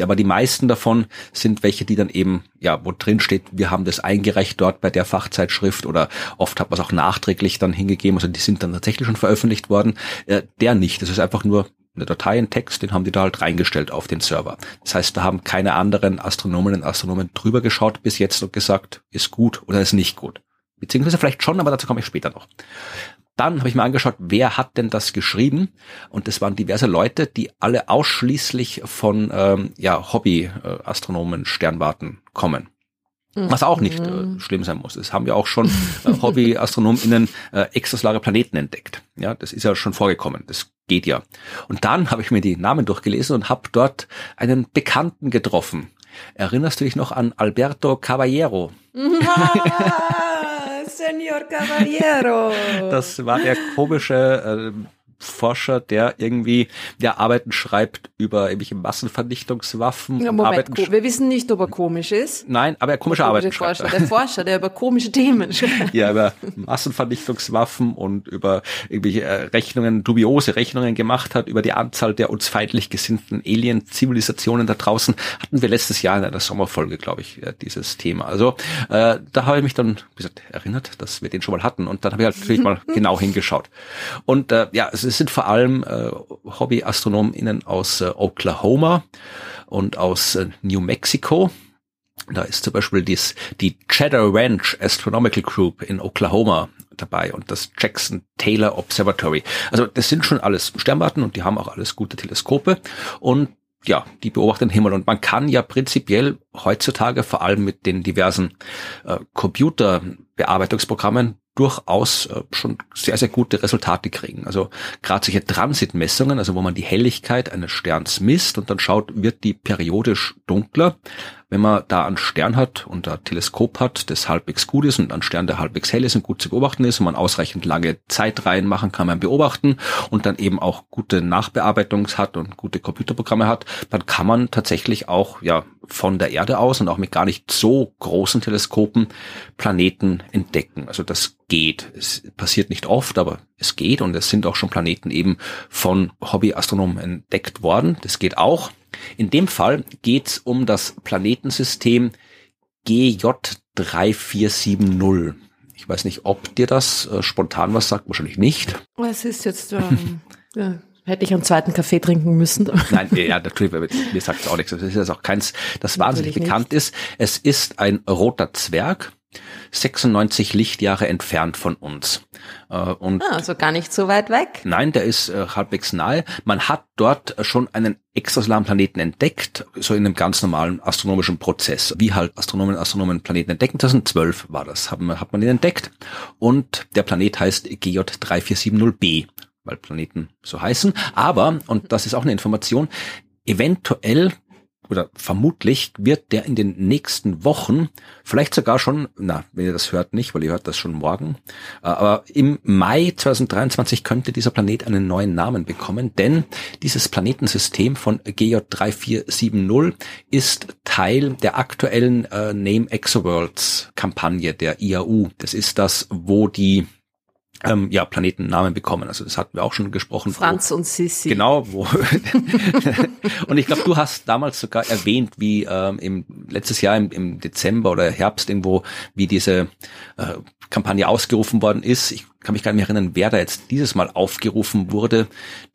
[0.00, 3.84] Aber die meisten davon sind welche, die dann eben ja wo drin steht, wir haben
[3.84, 6.08] das eingereicht dort bei der Fachzeitschrift oder
[6.38, 8.18] oft hat man es auch nachträglich dann hingegeben.
[8.18, 9.94] Also die sind dann tatsächlich schon veröffentlicht worden.
[10.26, 11.02] Äh, der nicht.
[11.02, 14.06] Das ist einfach nur eine Datei, einen Text, den haben die da halt reingestellt auf
[14.06, 14.58] den Server.
[14.84, 19.02] Das heißt, da haben keine anderen Astronominnen und Astronomen drüber geschaut bis jetzt und gesagt,
[19.10, 20.42] ist gut oder ist nicht gut.
[20.78, 22.46] Beziehungsweise vielleicht schon, aber dazu komme ich später noch.
[23.36, 25.68] Dann habe ich mir angeschaut, wer hat denn das geschrieben?
[26.08, 32.70] Und das waren diverse Leute, die alle ausschließlich von ähm, ja, Hobby-Astronomen, Sternwarten kommen.
[33.36, 34.40] Was auch nicht äh, mhm.
[34.40, 34.96] schlimm sein muss.
[34.96, 39.02] Es haben ja auch schon äh, Hobby-AstronomInnen äh, extrasolare Planeten entdeckt.
[39.16, 40.44] Ja, das ist ja schon vorgekommen.
[40.46, 41.22] Das geht ja.
[41.68, 45.90] Und dann habe ich mir die Namen durchgelesen und habe dort einen Bekannten getroffen.
[46.34, 48.72] Erinnerst du dich noch an Alberto Caballero?
[48.96, 49.50] Ah,
[50.86, 52.52] Senor Caballero.
[52.90, 56.68] Das war der komische äh, Forscher, der irgendwie
[57.00, 60.20] ja Arbeiten schreibt über irgendwelche Massenvernichtungswaffen.
[60.20, 62.48] Ja, Moment, wir wissen nicht, ob er komisch ist.
[62.48, 63.92] Nein, aber er komische der Arbeiten Forscher, schreibt.
[63.92, 65.94] Der Forscher, der über komische Themen schreibt.
[65.94, 72.14] Ja, über Massenvernichtungswaffen und über irgendwelche äh, Rechnungen, dubiose Rechnungen gemacht hat, über die Anzahl
[72.14, 75.14] der uns feindlich gesinnten Alien-Zivilisationen da draußen.
[75.40, 78.26] Hatten wir letztes Jahr in einer Sommerfolge, glaube ich, dieses Thema.
[78.26, 78.56] Also
[78.88, 81.86] äh, da habe ich mich dann, wie gesagt, erinnert, dass wir den schon mal hatten.
[81.86, 83.70] Und dann habe ich halt natürlich mal genau hingeschaut.
[84.24, 86.10] Und äh, ja, es sind vor allem äh,
[86.44, 89.04] Hobby-AstronomInnen aus äh, Oklahoma
[89.66, 91.50] und aus äh, New Mexico.
[92.32, 97.70] Da ist zum Beispiel dies, die Cheddar Ranch Astronomical Group in Oklahoma dabei und das
[97.78, 99.42] Jackson Taylor Observatory.
[99.70, 102.80] Also das sind schon alles Sternwarten und die haben auch alles gute Teleskope
[103.20, 103.50] und
[103.84, 108.02] ja, die beobachten den Himmel und man kann ja prinzipiell heutzutage vor allem mit den
[108.02, 108.54] diversen
[109.04, 114.46] äh, Computerbearbeitungsprogrammen durchaus äh, schon sehr, sehr gute Resultate kriegen.
[114.46, 114.70] Also
[115.02, 119.42] gerade solche Transitmessungen, also wo man die Helligkeit eines Sterns misst und dann schaut, wird
[119.42, 120.96] die periodisch dunkler.
[121.48, 125.12] Wenn man da einen Stern hat und ein Teleskop hat, das halbwegs gut ist und
[125.12, 127.98] ein Stern, der halbwegs hell ist und gut zu beobachten ist und man ausreichend lange
[128.08, 129.76] Zeitreihen machen kann, man beobachten
[130.10, 135.08] und dann eben auch gute Nachbearbeitung hat und gute Computerprogramme hat, dann kann man tatsächlich
[135.08, 139.08] auch ja von der Erde aus und auch mit gar nicht so großen Teleskopen
[139.56, 140.88] Planeten entdecken.
[140.88, 141.92] Also das geht.
[141.96, 145.36] Es passiert nicht oft, aber es geht und es sind auch schon Planeten eben
[145.68, 147.96] von Hobbyastronomen entdeckt worden.
[148.02, 148.70] Das geht auch.
[149.16, 152.10] In dem Fall geht's um das Planetensystem
[152.86, 155.34] GJ3470.
[155.74, 158.74] Ich weiß nicht, ob dir das äh, spontan was sagt, wahrscheinlich nicht.
[158.96, 160.20] Es ist jetzt ähm,
[160.54, 162.68] ja, Hätte ich einen zweiten Kaffee trinken müssen.
[162.90, 164.72] Nein, ja, natürlich, mir sagt es auch nichts.
[164.72, 166.78] Das ist jetzt auch keins, das wahnsinnig natürlich bekannt nicht.
[166.78, 166.94] ist.
[167.16, 169.12] Es ist ein roter Zwerg,
[169.76, 172.22] 96 Lichtjahre entfernt von uns.
[172.70, 174.62] Äh, und ah, also gar nicht so weit weg.
[174.64, 176.24] Nein, der ist äh, halbwegs nahe.
[176.44, 181.94] Man hat dort schon einen extrasolaren Planeten entdeckt, so in einem ganz normalen astronomischen Prozess.
[181.98, 183.78] Wie halt Astronomen Astronomen Planeten entdecken.
[183.78, 185.90] 2012 war das, hat man, hat man ihn entdeckt.
[186.38, 189.26] Und der Planet heißt GJ3470b
[189.66, 190.94] weil Planeten so heißen.
[191.14, 192.88] Aber, und das ist auch eine Information,
[193.44, 194.32] eventuell
[194.90, 197.88] oder vermutlich wird der in den nächsten Wochen,
[198.24, 201.36] vielleicht sogar schon, na, wenn ihr das hört nicht, weil ihr hört das schon morgen,
[201.82, 206.44] äh, aber im Mai 2023 könnte dieser Planet einen neuen Namen bekommen, denn
[206.82, 209.94] dieses Planetensystem von GJ3470
[210.30, 215.28] ist Teil der aktuellen äh, Name Exoworlds Kampagne der IAU.
[215.38, 216.86] Das ist das, wo die
[217.66, 219.08] ähm, ja, Planetennamen bekommen.
[219.08, 220.32] Also das hatten wir auch schon gesprochen.
[220.32, 221.28] Franz wo, und Sissi.
[221.28, 221.86] Genau, wo.
[223.48, 227.40] und ich glaube, du hast damals sogar erwähnt, wie ähm, im letztes Jahr im, im
[227.40, 228.82] Dezember oder Herbst irgendwo,
[229.14, 229.68] wie diese
[230.16, 230.34] äh,
[230.70, 232.12] Kampagne ausgerufen worden ist.
[232.12, 235.26] Ich kann mich gar nicht mehr erinnern, wer da jetzt dieses Mal aufgerufen wurde,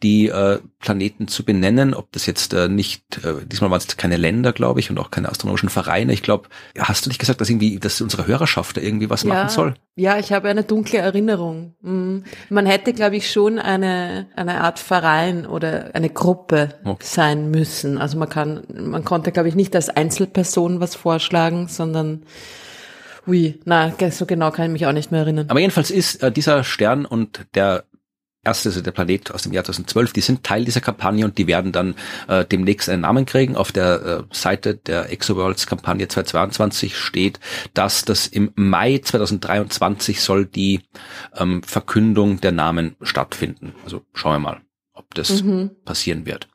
[0.03, 1.93] die äh, Planeten zu benennen.
[1.93, 5.12] Ob das jetzt äh, nicht, äh, diesmal waren es keine Länder, glaube ich, und auch
[5.12, 6.13] keine astronomischen Vereine.
[6.13, 6.47] Ich glaube,
[6.79, 9.73] hast du nicht gesagt, dass irgendwie, dass unsere Hörerschaft da irgendwie was ja, machen soll?
[9.97, 11.75] Ja, ich habe eine dunkle Erinnerung.
[11.81, 12.23] Mhm.
[12.49, 17.03] Man hätte, glaube ich, schon eine, eine Art Verein oder eine Gruppe okay.
[17.05, 17.97] sein müssen.
[17.97, 22.23] Also man kann, man konnte, glaube ich, nicht als Einzelperson was vorschlagen, sondern
[23.27, 25.49] Ui, na, so genau kann ich mich auch nicht mehr erinnern.
[25.49, 27.86] Aber jedenfalls ist äh, dieser Stern und der
[28.43, 31.47] erste, also der Planet aus dem Jahr 2012, die sind Teil dieser Kampagne und die
[31.47, 31.95] werden dann
[32.27, 33.55] äh, demnächst einen Namen kriegen.
[33.55, 37.39] Auf der äh, Seite der Exoworlds Kampagne 2022 steht,
[37.73, 40.81] dass das im Mai 2023 soll die
[41.36, 43.73] ähm, Verkündung der Namen stattfinden.
[43.84, 44.62] Also schauen wir mal
[45.01, 45.71] ob das mhm.
[45.83, 46.47] passieren wird.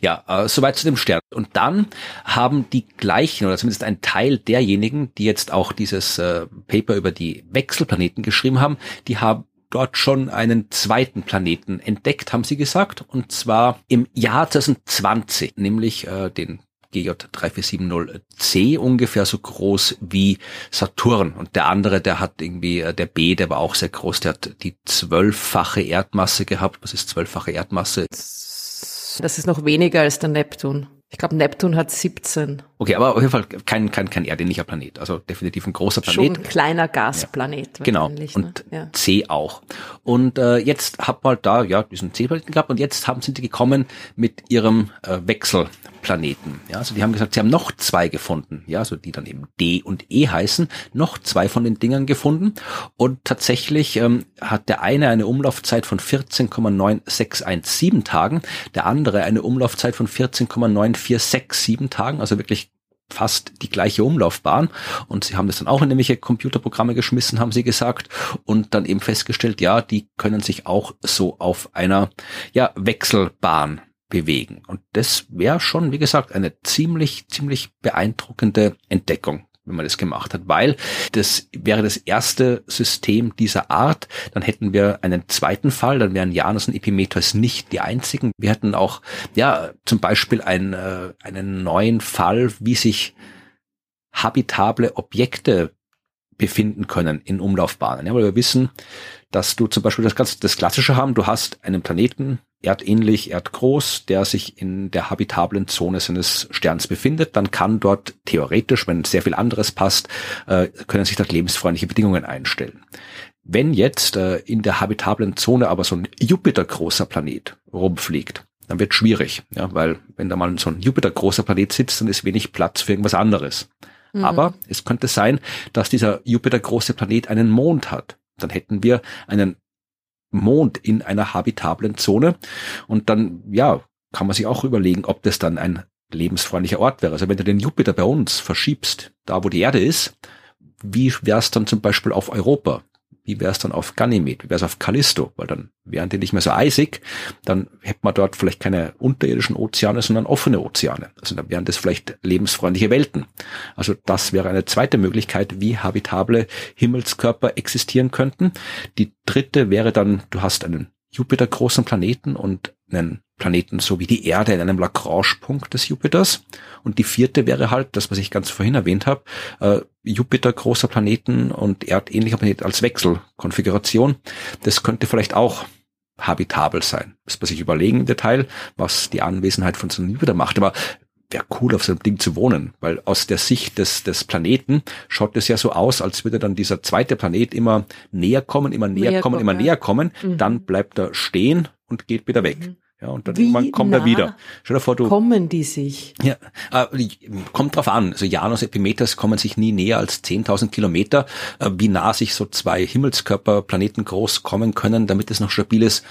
[0.00, 1.20] Ja, äh, soweit zu dem Stern.
[1.34, 1.86] Und dann
[2.24, 7.10] haben die gleichen, oder zumindest ein Teil derjenigen, die jetzt auch dieses äh, Paper über
[7.10, 13.04] die Wechselplaneten geschrieben haben, die haben dort schon einen zweiten Planeten entdeckt, haben sie gesagt,
[13.06, 16.60] und zwar im Jahr 2020, nämlich äh, den
[16.94, 20.38] GJ3470C ungefähr so groß wie
[20.70, 21.32] Saturn.
[21.32, 24.32] Und der andere, der hat irgendwie, äh, der B, der war auch sehr groß, der
[24.32, 26.78] hat die zwölffache Erdmasse gehabt.
[26.82, 28.06] Was ist zwölffache Erdmasse?
[28.10, 30.86] Das ist noch weniger als der Neptun.
[31.10, 32.62] Ich glaube, Neptun hat 17.
[32.76, 34.98] Okay, aber auf jeden Fall kein, kein, kein erdähnlicher Planet.
[34.98, 36.14] Also definitiv ein großer Planet.
[36.14, 37.78] Schon ein kleiner Gasplanet.
[37.78, 37.84] Ja.
[37.84, 38.06] Genau.
[38.06, 38.52] Und ne?
[38.70, 38.92] ja.
[38.92, 39.62] C auch.
[40.04, 43.42] Und äh, jetzt hat man da ja diesen C-Planeten gehabt und jetzt haben, sind die
[43.42, 45.68] gekommen mit ihrem äh, Wechsel
[46.08, 46.60] Planeten.
[46.70, 49.42] Ja, also die haben gesagt, sie haben noch zwei gefunden, ja, also die dann eben
[49.60, 52.54] D und E heißen, noch zwei von den Dingern gefunden.
[52.96, 58.40] Und tatsächlich ähm, hat der eine eine Umlaufzeit von 14,9617 Tagen,
[58.74, 62.72] der andere eine Umlaufzeit von 14,9467 Tagen, also wirklich
[63.10, 64.70] fast die gleiche Umlaufbahn.
[65.08, 68.08] Und sie haben das dann auch in irgendwelche Computerprogramme geschmissen, haben sie gesagt,
[68.46, 72.08] und dann eben festgestellt, ja, die können sich auch so auf einer
[72.54, 74.62] ja, Wechselbahn bewegen.
[74.66, 80.34] Und das wäre schon, wie gesagt, eine ziemlich, ziemlich beeindruckende Entdeckung wenn man das gemacht
[80.34, 80.76] hat, weil
[81.12, 84.08] das wäre das erste System dieser Art.
[84.32, 88.32] Dann hätten wir einen zweiten Fall, dann wären Janus und Epimetheus nicht die einzigen.
[88.38, 89.02] Wir hätten auch,
[89.34, 93.14] ja, zum Beispiel ein, äh, einen neuen Fall, wie sich
[94.12, 95.72] habitable Objekte
[96.38, 98.06] befinden können in Umlaufbahnen.
[98.06, 98.70] Ja, weil wir wissen,
[99.30, 104.06] dass du zum Beispiel das, ganz, das Klassische haben, du hast einen Planeten, erdähnlich, erdgroß,
[104.06, 109.22] der sich in der habitablen Zone seines Sterns befindet, dann kann dort theoretisch, wenn sehr
[109.22, 110.08] viel anderes passt,
[110.46, 112.84] äh, können sich dort lebensfreundliche Bedingungen einstellen.
[113.44, 118.92] Wenn jetzt äh, in der habitablen Zone aber so ein Jupiter-großer Planet rumfliegt, dann wird
[118.92, 122.82] schwierig, ja, weil wenn da mal so ein Jupiter-großer Planet sitzt, dann ist wenig Platz
[122.82, 123.70] für irgendwas anderes.
[124.12, 124.24] Mhm.
[124.24, 125.40] Aber es könnte sein,
[125.72, 128.18] dass dieser Jupiter-große Planet einen Mond hat.
[128.38, 129.56] Dann hätten wir einen
[130.30, 132.36] Mond in einer habitablen Zone.
[132.86, 137.12] Und dann, ja, kann man sich auch überlegen, ob das dann ein lebensfreundlicher Ort wäre.
[137.12, 140.16] Also wenn du den Jupiter bei uns verschiebst, da wo die Erde ist,
[140.82, 142.82] wie wäre es dann zum Beispiel auf Europa?
[143.28, 144.42] Wie wäre es dann auf Ganymed?
[144.42, 145.34] Wie wäre es auf Callisto?
[145.36, 147.02] Weil dann wären die nicht mehr so eisig.
[147.44, 151.10] Dann hätte man dort vielleicht keine unterirdischen Ozeane, sondern offene Ozeane.
[151.20, 153.26] Also dann wären das vielleicht lebensfreundliche Welten.
[153.76, 158.52] Also das wäre eine zweite Möglichkeit, wie habitable Himmelskörper existieren könnten.
[158.96, 164.26] Die dritte wäre dann, du hast einen Jupiter-großen Planeten und einen Planeten so wie die
[164.26, 166.44] Erde in einem Lagrange-Punkt des Jupiters.
[166.82, 169.22] Und die vierte wäre halt, das, was ich ganz vorhin erwähnt habe,
[169.60, 174.16] äh, Jupiter großer Planeten und erdähnlicher Planet als Wechselkonfiguration.
[174.62, 175.64] Das könnte vielleicht auch
[176.18, 177.14] habitabel sein.
[177.24, 178.46] Das muss ich überlegen im Detail,
[178.76, 180.58] was die Anwesenheit von so einem Jupiter macht.
[180.58, 180.72] Aber
[181.30, 184.82] wäre cool, auf so einem Ding zu wohnen, weil aus der Sicht des, des Planeten
[185.08, 188.88] schaut es ja so aus, als würde dann dieser zweite Planet immer näher kommen, immer
[188.88, 189.58] näher, näher kommen, kommen, immer ja.
[189.58, 190.38] näher kommen, mhm.
[190.38, 192.58] dann bleibt er stehen und geht wieder weg.
[192.60, 192.76] Mhm.
[193.00, 194.36] Ja, und dann Wie irgendwann kommt er wieder.
[194.64, 195.08] Stell dir vor, du.
[195.08, 196.14] Kommen die sich?
[196.20, 196.36] Ja,
[196.72, 196.86] äh,
[197.52, 198.12] kommt drauf an.
[198.12, 201.26] Also Janus Epimetheus kommen sich nie näher als 10.000 Kilometer.
[201.60, 205.84] Äh, wie nah sich so zwei Himmelskörper, Planeten groß kommen können, damit es noch stabil
[205.84, 206.04] ist,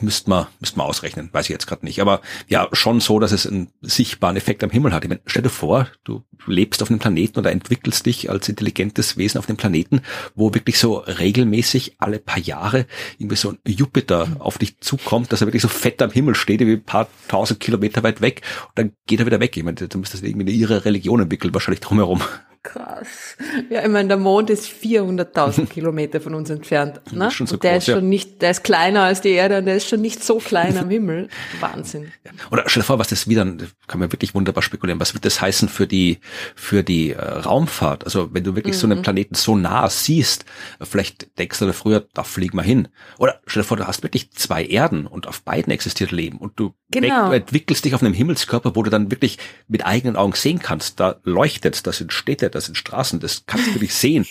[0.00, 1.28] müsste man, müsste man ausrechnen.
[1.32, 2.00] Weiß ich jetzt gerade nicht.
[2.00, 5.04] Aber ja, schon so, dass es einen sichtbaren Effekt am Himmel hat.
[5.04, 9.16] Ich meine, stell dir vor, du lebst auf einem Planeten oder entwickelst dich als intelligentes
[9.16, 10.02] Wesen auf dem Planeten,
[10.34, 12.86] wo wirklich so regelmäßig alle paar Jahre
[13.18, 16.60] irgendwie so ein Jupiter auf dich zukommt, dass er wirklich so fett am Himmel steht,
[16.60, 19.56] wie ein paar tausend Kilometer weit weg und dann geht er wieder weg.
[19.56, 22.22] Ich meine, du müsstest irgendwie eine ihre Religion entwickeln, wahrscheinlich drumherum.
[22.64, 23.36] Krass.
[23.68, 26.98] Ja, ich meine, der Mond ist 400.000 Kilometer von uns entfernt.
[27.12, 27.26] Ne?
[27.26, 28.08] Ist schon so der groß, ist schon ja.
[28.08, 30.88] nicht, der ist kleiner als die Erde und der ist schon nicht so klein am
[30.88, 31.28] Himmel.
[31.60, 32.10] Wahnsinn.
[32.24, 32.30] Ja.
[32.50, 33.44] Oder stell dir vor, was das wieder,
[33.86, 36.20] kann man wirklich wunderbar spekulieren, was wird das heißen für die,
[36.56, 38.04] für die äh, Raumfahrt?
[38.04, 38.80] Also wenn du wirklich mhm.
[38.80, 39.02] so einen mhm.
[39.02, 40.46] Planeten so nah siehst,
[40.80, 42.88] vielleicht denkst du da früher, da fliegen wir hin.
[43.18, 46.58] Oder stell dir vor, du hast wirklich zwei Erden und auf beiden existiert Leben und
[46.58, 47.30] du, genau.
[47.30, 51.16] entwickelst dich auf einem Himmelskörper, wo du dann wirklich mit eigenen Augen sehen kannst, da
[51.24, 54.26] leuchtet, das sind Städte, das sind Straßen, das kannst du nicht sehen.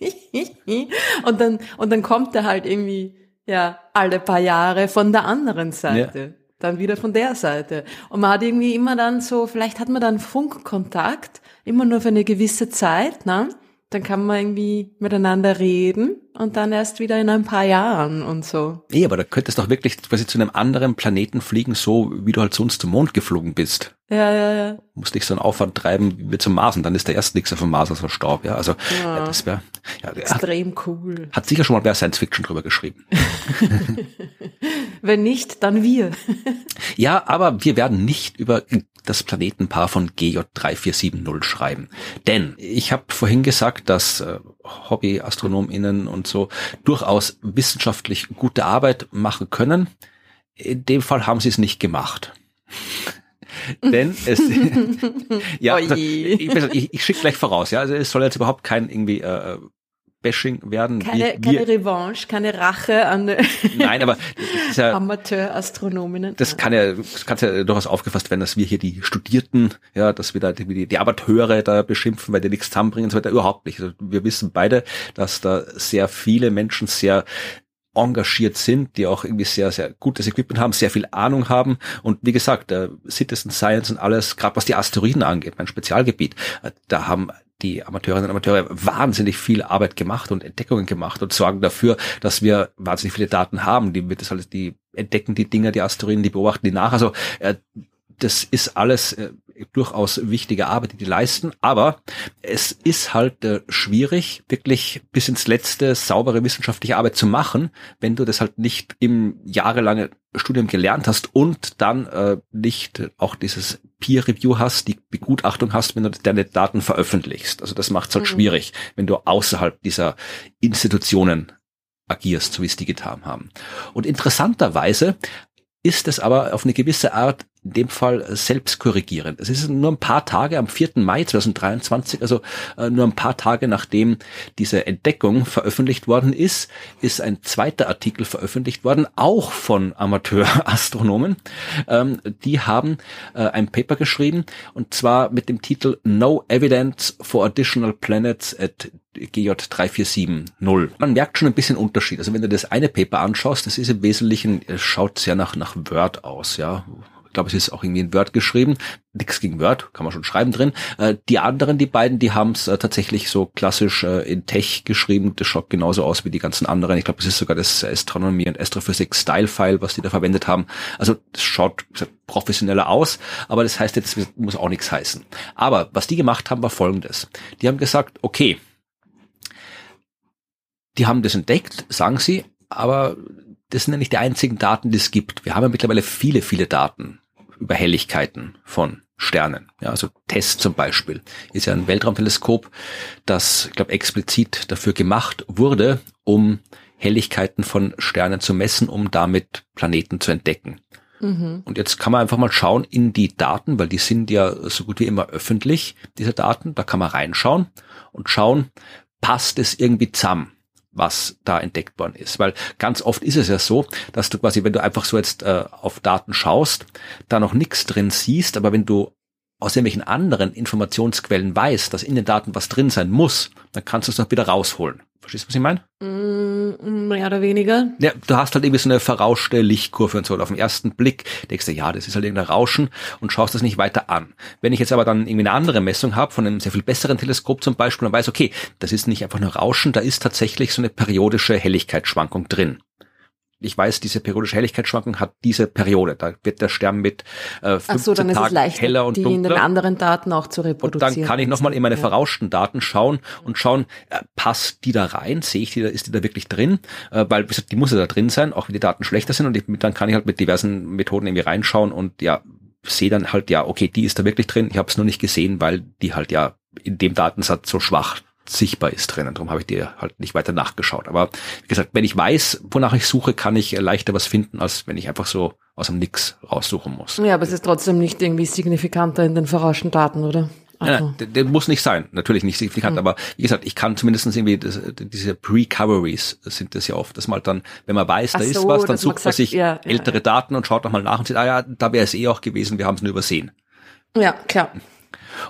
[1.24, 5.72] und dann, und dann kommt er halt irgendwie, ja, alle paar Jahre von der anderen
[5.72, 6.18] Seite.
[6.20, 6.28] Ja.
[6.58, 7.84] Dann wieder von der Seite.
[8.10, 12.08] Und man hat irgendwie immer dann so, vielleicht hat man dann Funkkontakt, immer nur für
[12.08, 13.48] eine gewisse Zeit, ne?
[13.90, 18.44] Dann kann man irgendwie miteinander reden und dann erst wieder in ein paar Jahren und
[18.44, 18.84] so.
[18.90, 22.30] Nee, aber da könntest du doch wirklich quasi zu einem anderen Planeten fliegen, so wie
[22.30, 23.96] du halt sonst zum Mond geflogen bist.
[24.08, 24.78] Ja, ja, ja.
[24.94, 27.52] Musst nicht so einen Aufwand treiben wie zum Mars und dann ist der erst nichts
[27.52, 28.54] auf dem Mars als Staub, ja.
[28.54, 29.18] Also, ja.
[29.18, 29.62] ja das wäre,
[30.02, 31.28] ja, extrem hat, cool.
[31.32, 33.06] Hat sicher schon mal wer Science Fiction drüber geschrieben.
[35.02, 36.12] Wenn nicht, dann wir.
[36.96, 38.64] ja, aber wir werden nicht über
[39.04, 41.88] das Planetenpaar von GJ3470 schreiben.
[42.26, 46.48] Denn ich habe vorhin gesagt, dass äh, Hobbyastronominnen und so
[46.84, 49.88] durchaus wissenschaftlich gute Arbeit machen können.
[50.54, 52.32] In dem Fall haben sie es nicht gemacht.
[53.82, 54.40] Denn es
[55.60, 59.20] ja, also, ich, ich, schicke gleich voraus, ja, also es soll jetzt überhaupt kein irgendwie
[59.20, 59.58] äh,
[60.22, 61.00] Bashing werden.
[61.00, 63.26] Keine, wir, keine Revanche, keine Rache an
[63.78, 64.16] Nein, aber
[64.74, 66.36] ja, Amateurastronominnen.
[66.36, 70.12] Das kann ja, das kann ja durchaus aufgefasst werden, dass wir hier die Studierten, ja,
[70.12, 73.30] dass wir da die, die Amateure da beschimpfen, weil die nichts zusammenbringen und so weiter.
[73.30, 73.80] Überhaupt nicht.
[73.80, 77.24] Also wir wissen beide, dass da sehr viele Menschen sehr
[77.94, 81.78] engagiert sind, die auch irgendwie sehr, sehr gutes Equipment haben, sehr viel Ahnung haben.
[82.02, 86.36] Und wie gesagt, äh, Citizen Science und alles, gerade was die Asteroiden angeht, mein Spezialgebiet,
[86.62, 87.30] äh, da haben
[87.62, 92.42] die Amateurinnen und Amateure wahnsinnig viel Arbeit gemacht und Entdeckungen gemacht und sorgen dafür, dass
[92.42, 93.92] wir wahnsinnig viele Daten haben.
[93.92, 96.92] Die das alles, die entdecken die Dinger, die Asteroiden, die beobachten die nach.
[96.92, 97.54] Also äh,
[98.18, 99.30] das ist alles äh,
[99.72, 102.00] durchaus wichtige Arbeit, die die leisten, aber
[102.42, 107.70] es ist halt äh, schwierig, wirklich bis ins letzte saubere wissenschaftliche Arbeit zu machen,
[108.00, 113.34] wenn du das halt nicht im jahrelange Studium gelernt hast und dann äh, nicht auch
[113.34, 117.62] dieses Peer Review hast, die Begutachtung hast, wenn du deine Daten veröffentlichst.
[117.62, 118.28] Also das macht es halt mhm.
[118.28, 120.16] schwierig, wenn du außerhalb dieser
[120.60, 121.52] Institutionen
[122.08, 123.50] agierst, so wie es die getan haben.
[123.92, 125.16] Und interessanterweise
[125.82, 129.36] ist es aber auf eine gewisse Art in dem Fall selbst korrigieren.
[129.38, 130.90] Es ist nur ein paar Tage, am 4.
[130.94, 132.40] Mai 2023, also
[132.78, 134.16] äh, nur ein paar Tage nachdem
[134.58, 136.70] diese Entdeckung veröffentlicht worden ist,
[137.02, 141.36] ist ein zweiter Artikel veröffentlicht worden, auch von Amateurastronomen.
[141.86, 142.96] Ähm, die haben
[143.34, 148.90] äh, ein Paper geschrieben und zwar mit dem Titel No Evidence for Additional Planets at
[149.14, 150.52] GJ 3470.
[150.98, 152.20] Man merkt schon ein bisschen Unterschied.
[152.20, 155.76] Also wenn du das eine Paper anschaust, das ist im Wesentlichen, schaut sehr nach, nach
[155.76, 156.86] Word aus, ja
[157.30, 158.76] ich glaube, es ist auch irgendwie in Word geschrieben.
[159.12, 160.72] Nix gegen Word, kann man schon schreiben drin.
[160.98, 164.82] Äh, die anderen, die beiden, die haben es äh, tatsächlich so klassisch äh, in Tech
[164.84, 165.36] geschrieben.
[165.36, 166.98] Das schaut genauso aus wie die ganzen anderen.
[166.98, 170.48] Ich glaube, es ist sogar das Astronomie und Astrophysik Style File, was die da verwendet
[170.48, 170.66] haben.
[170.98, 171.84] Also das schaut
[172.26, 175.24] professioneller aus, aber das heißt jetzt, muss auch nichts heißen.
[175.54, 177.28] Aber was die gemacht haben, war folgendes.
[177.62, 178.58] Die haben gesagt, okay,
[180.98, 183.16] die haben das entdeckt, sagen sie, aber
[183.70, 185.44] das sind ja nicht die einzigen Daten, die es gibt.
[185.44, 187.20] Wir haben ja mittlerweile viele, viele Daten
[187.58, 189.70] über Helligkeiten von Sternen.
[189.80, 192.70] Ja, also TESS zum Beispiel ist ja ein Weltraumteleskop,
[193.26, 196.60] das, ich glaube, explizit dafür gemacht wurde, um
[196.96, 200.80] Helligkeiten von Sternen zu messen, um damit Planeten zu entdecken.
[201.20, 201.62] Mhm.
[201.64, 204.84] Und jetzt kann man einfach mal schauen in die Daten, weil die sind ja so
[204.84, 206.74] gut wie immer öffentlich, diese Daten.
[206.74, 207.66] Da kann man reinschauen
[208.12, 208.70] und schauen,
[209.20, 210.52] passt es irgendwie zusammen?
[211.00, 212.38] Was da entdeckt worden ist.
[212.38, 215.42] Weil ganz oft ist es ja so, dass du quasi, wenn du einfach so jetzt
[215.42, 216.86] äh, auf Daten schaust,
[217.28, 219.12] da noch nichts drin siehst, aber wenn du
[219.58, 224.08] aus irgendwelchen anderen Informationsquellen weißt, dass in den Daten was drin sein muss, dann kannst
[224.08, 225.02] du es noch wieder rausholen.
[225.30, 225.84] Verstehst du, was ich meine?
[226.00, 227.92] Mm, mehr oder weniger.
[228.00, 230.34] Ja, du hast halt irgendwie so eine verrauschte Lichtkurve und so.
[230.34, 232.90] Und auf den ersten Blick denkst du, ja, das ist halt irgendein Rauschen
[233.20, 234.34] und schaust das nicht weiter an.
[234.60, 237.16] Wenn ich jetzt aber dann irgendwie eine andere Messung habe, von einem sehr viel besseren
[237.16, 240.74] Teleskop zum Beispiel, dann weiß, okay, das ist nicht einfach nur Rauschen, da ist tatsächlich
[240.74, 242.80] so eine periodische Helligkeitsschwankung drin
[243.60, 246.16] ich weiß, diese periodische Helligkeitsschwankung hat diese Periode.
[246.16, 247.24] Da wird der Stern mit
[247.62, 249.36] äh, 15 Ach so, dann Tagen ist es leichter, heller und die dunkler.
[249.36, 251.12] in den anderen Daten auch zu reproduzieren.
[251.12, 252.00] Und dann kann ich nochmal in meine ja.
[252.00, 255.42] verrauschten Daten schauen und schauen, äh, passt die da rein?
[255.42, 256.78] Sehe ich die da, ist die da wirklich drin?
[257.10, 259.56] Äh, weil die muss ja da drin sein, auch wenn die Daten schlechter sind und
[259.56, 262.42] ich, dann kann ich halt mit diversen Methoden irgendwie reinschauen und ja,
[262.82, 264.68] sehe dann halt, ja, okay, die ist da wirklich drin.
[264.70, 268.20] Ich habe es nur nicht gesehen, weil die halt ja in dem Datensatz so schwach
[268.50, 269.34] sichtbar ist drinnen.
[269.34, 271.08] Darum habe ich dir halt nicht weiter nachgeschaut.
[271.08, 271.30] Aber
[271.62, 274.96] wie gesagt, wenn ich weiß, wonach ich suche, kann ich leichter was finden, als wenn
[274.96, 277.16] ich einfach so aus dem Nix raussuchen muss.
[277.18, 280.50] Ja, aber es ist trotzdem nicht irgendwie signifikanter in den verrauschten Daten, oder?
[280.80, 281.12] Also.
[281.18, 283.00] Nein, der, muss nicht sein, natürlich nicht signifikant, mhm.
[283.00, 287.28] aber wie gesagt, ich kann zumindest irgendwie das, diese Pre-Coveries sind das ja oft, dass
[287.28, 290.16] man dann, wenn man weiß, da so, ist was, dann sucht man, sich ja, ältere
[290.16, 290.20] ja.
[290.20, 292.78] Daten und schaut nochmal nach und sieht, ah ja, da wäre es eh auch gewesen,
[292.78, 293.50] wir haben es nur übersehen.
[294.16, 294.72] Ja, klar.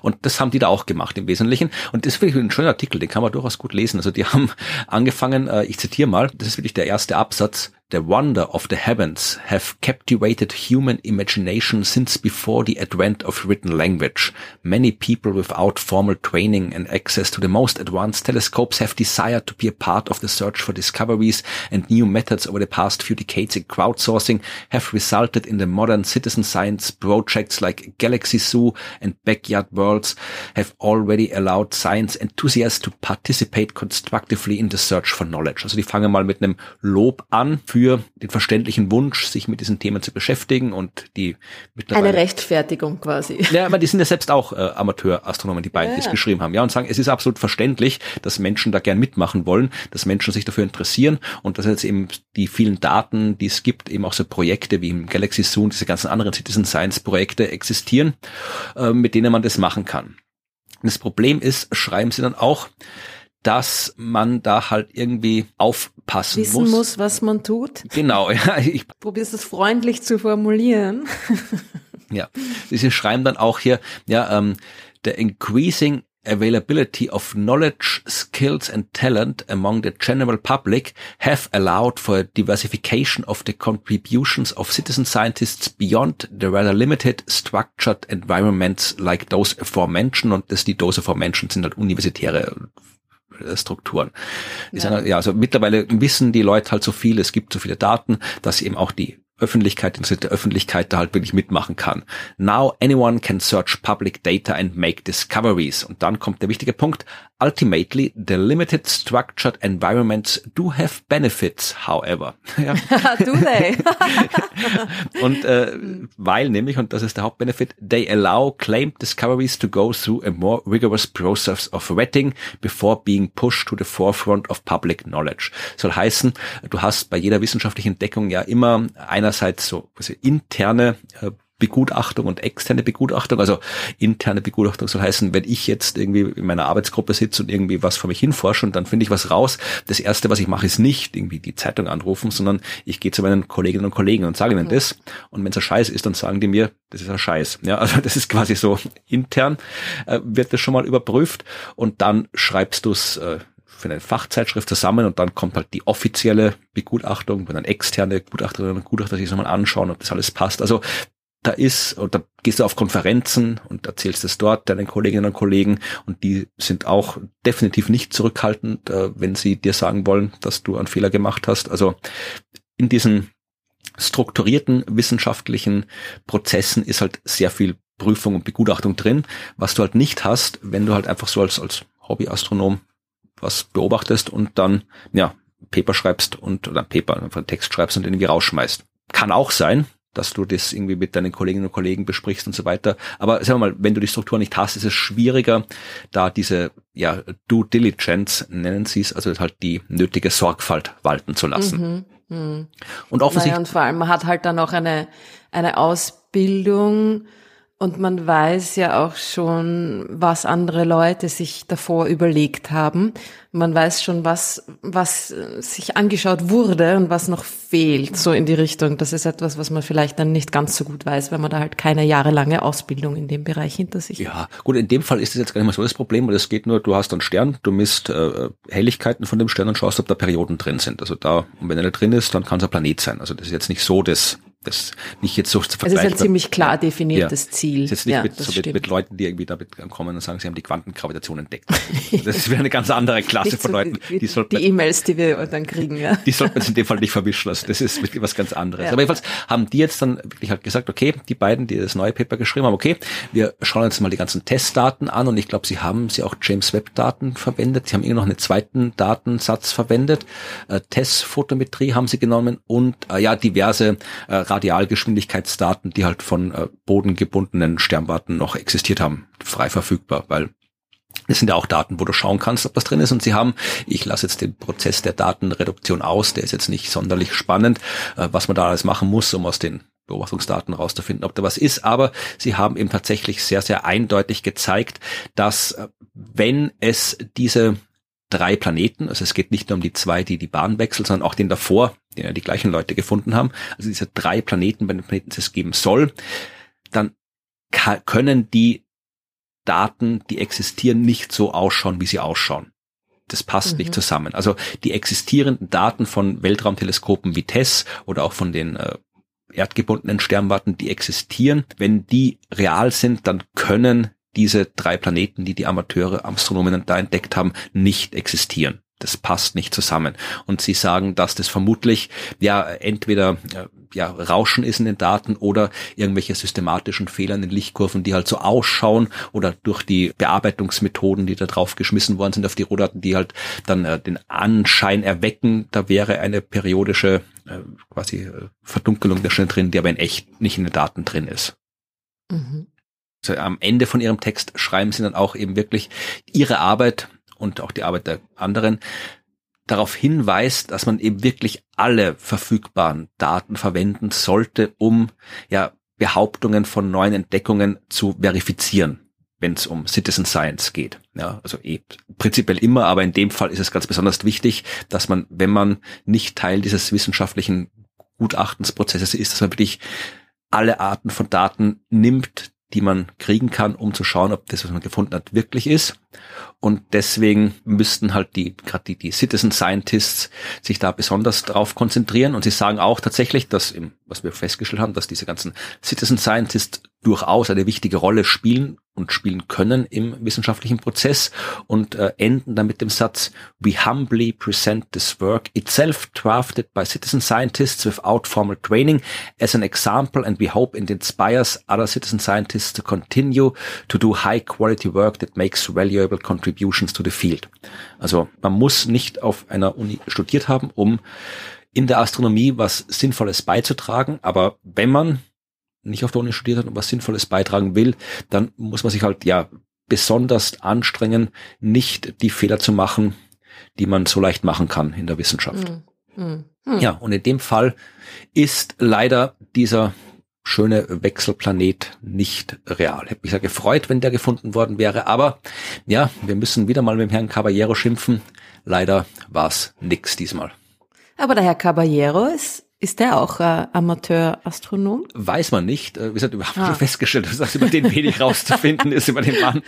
[0.02, 1.70] Und das haben die da auch gemacht im Wesentlichen.
[1.92, 3.98] Und das ist wirklich ein schöner Artikel, den kann man durchaus gut lesen.
[3.98, 4.50] Also die haben
[4.86, 8.76] angefangen, äh, ich zitiere mal, das ist wirklich der erste Absatz, The wonder of the
[8.76, 14.33] heavens have captivated human imagination since before the advent of written language.
[14.62, 19.55] Many people without formal training and access to the most advanced telescopes have desired to
[19.55, 23.16] be a part of the search for discoveries and new methods over the past few
[23.16, 29.16] decades in crowdsourcing have resulted in the modern citizen science projects like Galaxy Zoo and
[29.24, 30.14] Backyard Worlds
[30.55, 35.64] have already allowed science enthusiasts to participate constructively in the search for knowledge.
[35.64, 39.60] Also die fangen mal mit einem Lob an für für den verständlichen Wunsch, sich mit
[39.60, 41.36] diesen Themen zu beschäftigen und die
[41.74, 43.38] mittlerweile eine Rechtfertigung quasi.
[43.50, 45.96] Ja, aber die sind ja selbst auch äh, Amateurastronomen, die beiden, ja.
[45.96, 48.98] die es geschrieben haben, ja, und sagen, es ist absolut verständlich, dass Menschen da gern
[48.98, 53.46] mitmachen wollen, dass Menschen sich dafür interessieren und dass jetzt eben die vielen Daten, die
[53.46, 57.00] es gibt, eben auch so Projekte wie im Galaxy Zoom, diese ganzen anderen Citizen Science
[57.00, 58.12] Projekte existieren,
[58.76, 60.16] äh, mit denen man das machen kann.
[60.82, 62.68] das Problem ist, schreiben sie dann auch,
[63.42, 66.70] dass man da halt irgendwie aufpassen Wissen muss.
[66.70, 67.85] muss, was man tut.
[67.90, 68.59] Genau, ja.
[68.59, 71.07] Ich probier's es freundlich zu formulieren.
[72.11, 72.28] ja,
[72.70, 74.57] sie schreiben dann auch hier, ja, ähm,
[75.05, 82.18] the increasing availability of knowledge, skills and talent among the general public have allowed for
[82.18, 89.30] a diversification of the contributions of citizen scientists beyond the rather limited structured environments like
[89.30, 90.34] those aforementioned.
[90.34, 92.55] Und das die those aforementioned sind halt universitäre
[93.57, 94.11] Strukturen.
[94.72, 95.01] Ja.
[95.01, 98.62] ja, also mittlerweile wissen die Leute halt so viel, es gibt so viele Daten, dass
[98.62, 102.05] eben auch die Öffentlichkeit, interessierte Öffentlichkeit da halt wirklich mitmachen kann.
[102.36, 105.82] Now anyone can search public data and make discoveries.
[105.82, 107.05] Und dann kommt der wichtige Punkt.
[107.43, 112.34] Ultimately, the limited structured environments do have benefits, however.
[112.61, 112.74] Ja.
[113.24, 113.76] do they?
[115.22, 115.72] und äh,
[116.18, 120.30] weil nämlich, und das ist der Hauptbenefit, they allow claimed discoveries to go through a
[120.30, 125.51] more rigorous process of vetting before being pushed to the forefront of public knowledge.
[125.76, 126.34] Soll heißen,
[126.68, 129.88] du hast bei jeder wissenschaftlichen Entdeckung ja immer einerseits so
[130.20, 131.30] interne äh,
[131.61, 133.38] Begutachtung und externe Begutachtung.
[133.38, 133.61] Also
[133.98, 137.96] interne Begutachtung soll heißen, wenn ich jetzt irgendwie in meiner Arbeitsgruppe sitze und irgendwie was
[137.96, 140.80] vor mich hinforsche und dann finde ich was raus, das erste, was ich mache, ist
[140.80, 144.54] nicht irgendwie die Zeitung anrufen, sondern ich gehe zu meinen Kolleginnen und Kollegen und sage
[144.54, 144.70] ihnen mhm.
[144.70, 144.96] das.
[145.30, 147.61] Und wenn es ein Scheiß ist, dann sagen die mir, das ist ein Scheiß.
[147.62, 149.58] Ja, also das ist quasi so intern
[150.06, 151.44] äh, wird das schon mal überprüft
[151.76, 155.86] und dann schreibst du es äh, für eine Fachzeitschrift zusammen und dann kommt halt die
[155.86, 160.30] offizielle Begutachtung, wenn dann externe Gutachterinnen und Gutachter sich das mal anschauen, ob das alles
[160.30, 160.61] passt.
[160.61, 160.82] Also
[161.43, 165.80] da ist, oder gehst du auf Konferenzen und erzählst es dort deinen Kolleginnen und Kollegen
[166.07, 170.76] und die sind auch definitiv nicht zurückhaltend, äh, wenn sie dir sagen wollen, dass du
[170.76, 171.70] einen Fehler gemacht hast.
[171.70, 171.95] Also
[172.76, 173.30] in diesen
[173.97, 175.86] strukturierten wissenschaftlichen
[176.26, 179.24] Prozessen ist halt sehr viel Prüfung und Begutachtung drin,
[179.57, 182.80] was du halt nicht hast, wenn du halt einfach so als, als Hobbyastronom
[183.41, 185.34] was beobachtest und dann, ja,
[185.70, 188.84] Paper schreibst und, oder Paper, einfach Text schreibst und irgendwie rausschmeißt.
[189.12, 192.64] Kann auch sein, dass du das irgendwie mit deinen Kolleginnen und Kollegen besprichst und so
[192.64, 192.96] weiter.
[193.18, 195.64] Aber sagen wir mal, wenn du die Struktur nicht hast, ist es schwieriger,
[196.12, 201.46] da diese ja, Due Diligence, nennen sie es, also halt die nötige Sorgfalt walten zu
[201.46, 202.04] lassen.
[202.28, 202.66] Mhm, mh.
[203.11, 203.52] Und offensichtlich.
[203.52, 205.08] Naja, und vor allem, man hat halt dann auch eine,
[205.52, 207.22] eine Ausbildung,
[207.83, 213.14] und man weiß ja auch schon, was andere Leute sich davor überlegt haben.
[213.53, 215.28] Man weiß schon, was, was
[215.61, 218.99] sich angeschaut wurde und was noch fehlt, so in die Richtung.
[218.99, 221.59] Das ist etwas, was man vielleicht dann nicht ganz so gut weiß, wenn man da
[221.59, 224.26] halt keine jahrelange Ausbildung in dem Bereich hinter sich hat.
[224.26, 226.35] Ja, gut, in dem Fall ist es jetzt gar nicht mal so das Problem, weil
[226.35, 229.78] es geht nur, du hast einen Stern, du misst äh, Helligkeiten von dem Stern und
[229.78, 231.01] schaust, ob da Perioden drin sind.
[231.01, 233.20] Also da, und wenn er drin ist, dann kann es ein Planet sein.
[233.22, 234.92] Also das ist jetzt nicht so das das
[235.22, 236.06] nicht jetzt so zu vergleichen.
[236.06, 237.50] Es ist ein ziemlich klar definiertes ja.
[237.50, 237.84] Ziel.
[237.84, 240.38] ist jetzt nicht ja, mit, so mit, mit, Leuten, die irgendwie damit kommen und sagen,
[240.38, 241.64] sie haben die Quantengravitation entdeckt.
[242.24, 243.98] Das wäre eine ganz andere Klasse von so Leuten.
[244.11, 246.16] Die, sollte die E-Mails, die wir dann kriegen, ja.
[246.26, 247.66] Die sollte man in dem Fall nicht verwischen lassen.
[247.68, 248.86] Das ist wirklich was ganz anderes.
[248.86, 248.92] Ja.
[248.92, 252.12] Aber jedenfalls haben die jetzt dann wirklich halt gesagt, okay, die beiden, die das neue
[252.12, 252.96] Paper geschrieben haben, okay,
[253.32, 256.34] wir schauen uns mal die ganzen Testdaten an und ich glaube, sie haben sie auch
[256.42, 257.88] James Webb Daten verwendet.
[257.88, 260.26] Sie haben immer noch einen zweiten Datensatz verwendet.
[260.68, 263.96] Äh, Testphotometrie haben sie genommen und äh, ja, diverse
[264.28, 270.51] äh, Radialgeschwindigkeitsdaten, die halt von äh, bodengebundenen Sternwarten noch existiert haben, frei verfügbar, weil
[271.28, 273.12] das sind ja auch Daten, wo du schauen kannst, ob was drin ist.
[273.12, 273.55] Und sie haben,
[273.86, 277.78] ich lasse jetzt den Prozess der Datenreduktion aus, der ist jetzt nicht sonderlich spannend,
[278.16, 281.57] äh, was man da alles machen muss, um aus den Beobachtungsdaten rauszufinden, ob da was
[281.57, 281.84] ist.
[281.84, 285.01] Aber sie haben eben tatsächlich sehr, sehr eindeutig gezeigt,
[285.34, 287.76] dass äh, wenn es diese
[288.31, 291.26] drei Planeten, also es geht nicht nur um die zwei, die die Bahn wechseln, sondern
[291.26, 294.95] auch den davor, den ja die gleichen Leute gefunden haben, also diese drei Planeten bei
[294.95, 296.12] den Planeten es geben soll,
[296.91, 297.14] dann
[298.07, 298.85] können die
[299.64, 302.72] Daten, die existieren, nicht so ausschauen, wie sie ausschauen.
[303.28, 303.78] Das passt mhm.
[303.78, 304.35] nicht zusammen.
[304.35, 308.97] Also die existierenden Daten von Weltraumteleskopen wie TESS oder auch von den äh,
[309.53, 315.66] erdgebundenen Sternwarten, die existieren, wenn die real sind, dann können diese drei Planeten, die die
[315.66, 318.81] Amateure Astronomen da entdeckt haben, nicht existieren.
[319.01, 320.14] Das passt nicht zusammen.
[320.47, 323.39] Und sie sagen, dass das vermutlich ja entweder
[323.95, 328.28] ja Rauschen ist in den Daten oder irgendwelche systematischen Fehler in den Lichtkurven, die halt
[328.28, 333.01] so ausschauen oder durch die Bearbeitungsmethoden, die da drauf geschmissen worden sind auf die Rohdaten,
[333.01, 333.33] die halt
[333.66, 337.59] dann äh, den Anschein erwecken, da wäre eine periodische äh,
[337.89, 341.26] quasi äh, Verdunkelung der Stelle drin, die aber in echt nicht in den Daten drin
[341.26, 341.57] ist.
[342.31, 342.66] Mhm
[343.28, 345.90] am Ende von ihrem Text schreiben sie dann auch eben wirklich
[346.26, 348.80] ihre Arbeit und auch die Arbeit der anderen
[349.66, 355.10] darauf hinweist, dass man eben wirklich alle verfügbaren Daten verwenden sollte, um
[355.48, 359.00] ja Behauptungen von neuen Entdeckungen zu verifizieren,
[359.38, 360.98] wenn es um Citizen Science geht.
[361.14, 361.82] Ja, also eh
[362.18, 365.78] prinzipiell immer, aber in dem Fall ist es ganz besonders wichtig, dass man, wenn man
[366.04, 367.70] nicht Teil dieses wissenschaftlichen
[368.18, 369.78] Gutachtensprozesses ist, dass man wirklich
[370.50, 374.70] alle Arten von Daten nimmt, die man kriegen kann, um zu schauen, ob das, was
[374.70, 375.98] man gefunden hat, wirklich ist.
[376.61, 380.30] Und deswegen müssten halt die, gerade die, die Citizen Scientists
[380.61, 382.34] sich da besonders drauf konzentrieren.
[382.34, 386.18] Und sie sagen auch tatsächlich, dass, im, was wir festgestellt haben, dass diese ganzen Citizen
[386.18, 391.30] Scientists durchaus eine wichtige Rolle spielen und spielen können im wissenschaftlichen Prozess
[391.66, 396.84] und äh, enden dann mit dem Satz, we humbly present this work itself drafted by
[396.84, 399.00] citizen scientists without formal training
[399.40, 403.52] as an example and we hope it inspires other citizen scientists to continue
[403.88, 405.62] to do high quality work that makes
[406.01, 407.48] valuable contributions to the field.
[407.98, 411.01] Also man muss nicht auf einer Uni studiert haben, um
[411.72, 415.20] in der Astronomie was Sinnvolles beizutragen, aber wenn man
[415.82, 417.94] nicht auf der Uni studiert hat und was Sinnvolles beitragen will,
[418.28, 419.48] dann muss man sich halt ja
[419.86, 421.30] besonders anstrengen,
[421.61, 423.14] nicht die Fehler zu machen,
[423.78, 425.70] die man so leicht machen kann in der Wissenschaft.
[426.16, 426.44] Mhm.
[426.64, 426.78] Mhm.
[426.80, 427.74] Ja, und in dem Fall
[428.34, 429.94] ist leider dieser
[430.51, 433.07] schöne Wechselplanet nicht real.
[433.07, 435.38] Hätte mich sehr gefreut, wenn der gefunden worden wäre, aber
[435.86, 438.20] ja, wir müssen wieder mal mit dem Herrn Caballero schimpfen.
[438.64, 440.53] Leider war's nix diesmal.
[441.16, 445.07] Aber der Herr Caballero ist ist der auch äh, Amateur-Astronom?
[445.12, 445.98] Weiß man nicht.
[445.98, 446.66] Äh, wir haben ah.
[446.66, 449.61] schon festgestellt, dass über den wenig rauszufinden ist, über den Mann.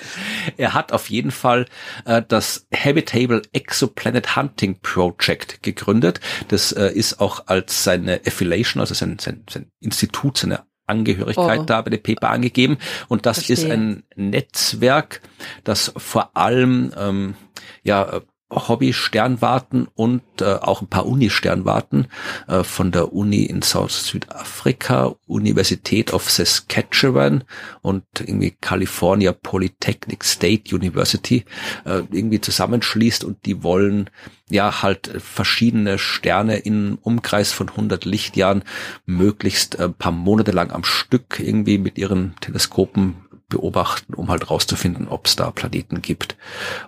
[0.57, 1.66] Er hat auf jeden Fall
[2.07, 6.20] äh, das Habitable Exoplanet Hunting Project gegründet.
[6.49, 11.64] Das äh, ist auch als seine Affiliation, also sein, sein, sein Institut, seine Angehörigkeit oh.
[11.64, 12.78] da bei der Paper angegeben.
[13.09, 13.57] Und das Verstehe.
[13.57, 15.20] ist ein Netzwerk,
[15.64, 17.35] das vor allem ähm,
[17.83, 18.20] ja
[18.53, 22.07] Hobby-Sternwarten und äh, auch ein paar Uni-Sternwarten
[22.48, 27.44] äh, von der Uni in South Südafrika, Universität of Saskatchewan
[27.80, 31.44] und irgendwie California Polytechnic State University
[31.84, 34.11] äh, irgendwie zusammenschließt und die wollen
[34.50, 38.64] ja halt verschiedene Sterne in Umkreis von 100 Lichtjahren
[39.07, 43.22] möglichst ein äh, paar Monate lang am Stück irgendwie mit ihren Teleskopen
[43.53, 46.36] beobachten, um halt rauszufinden, ob es da Planeten gibt.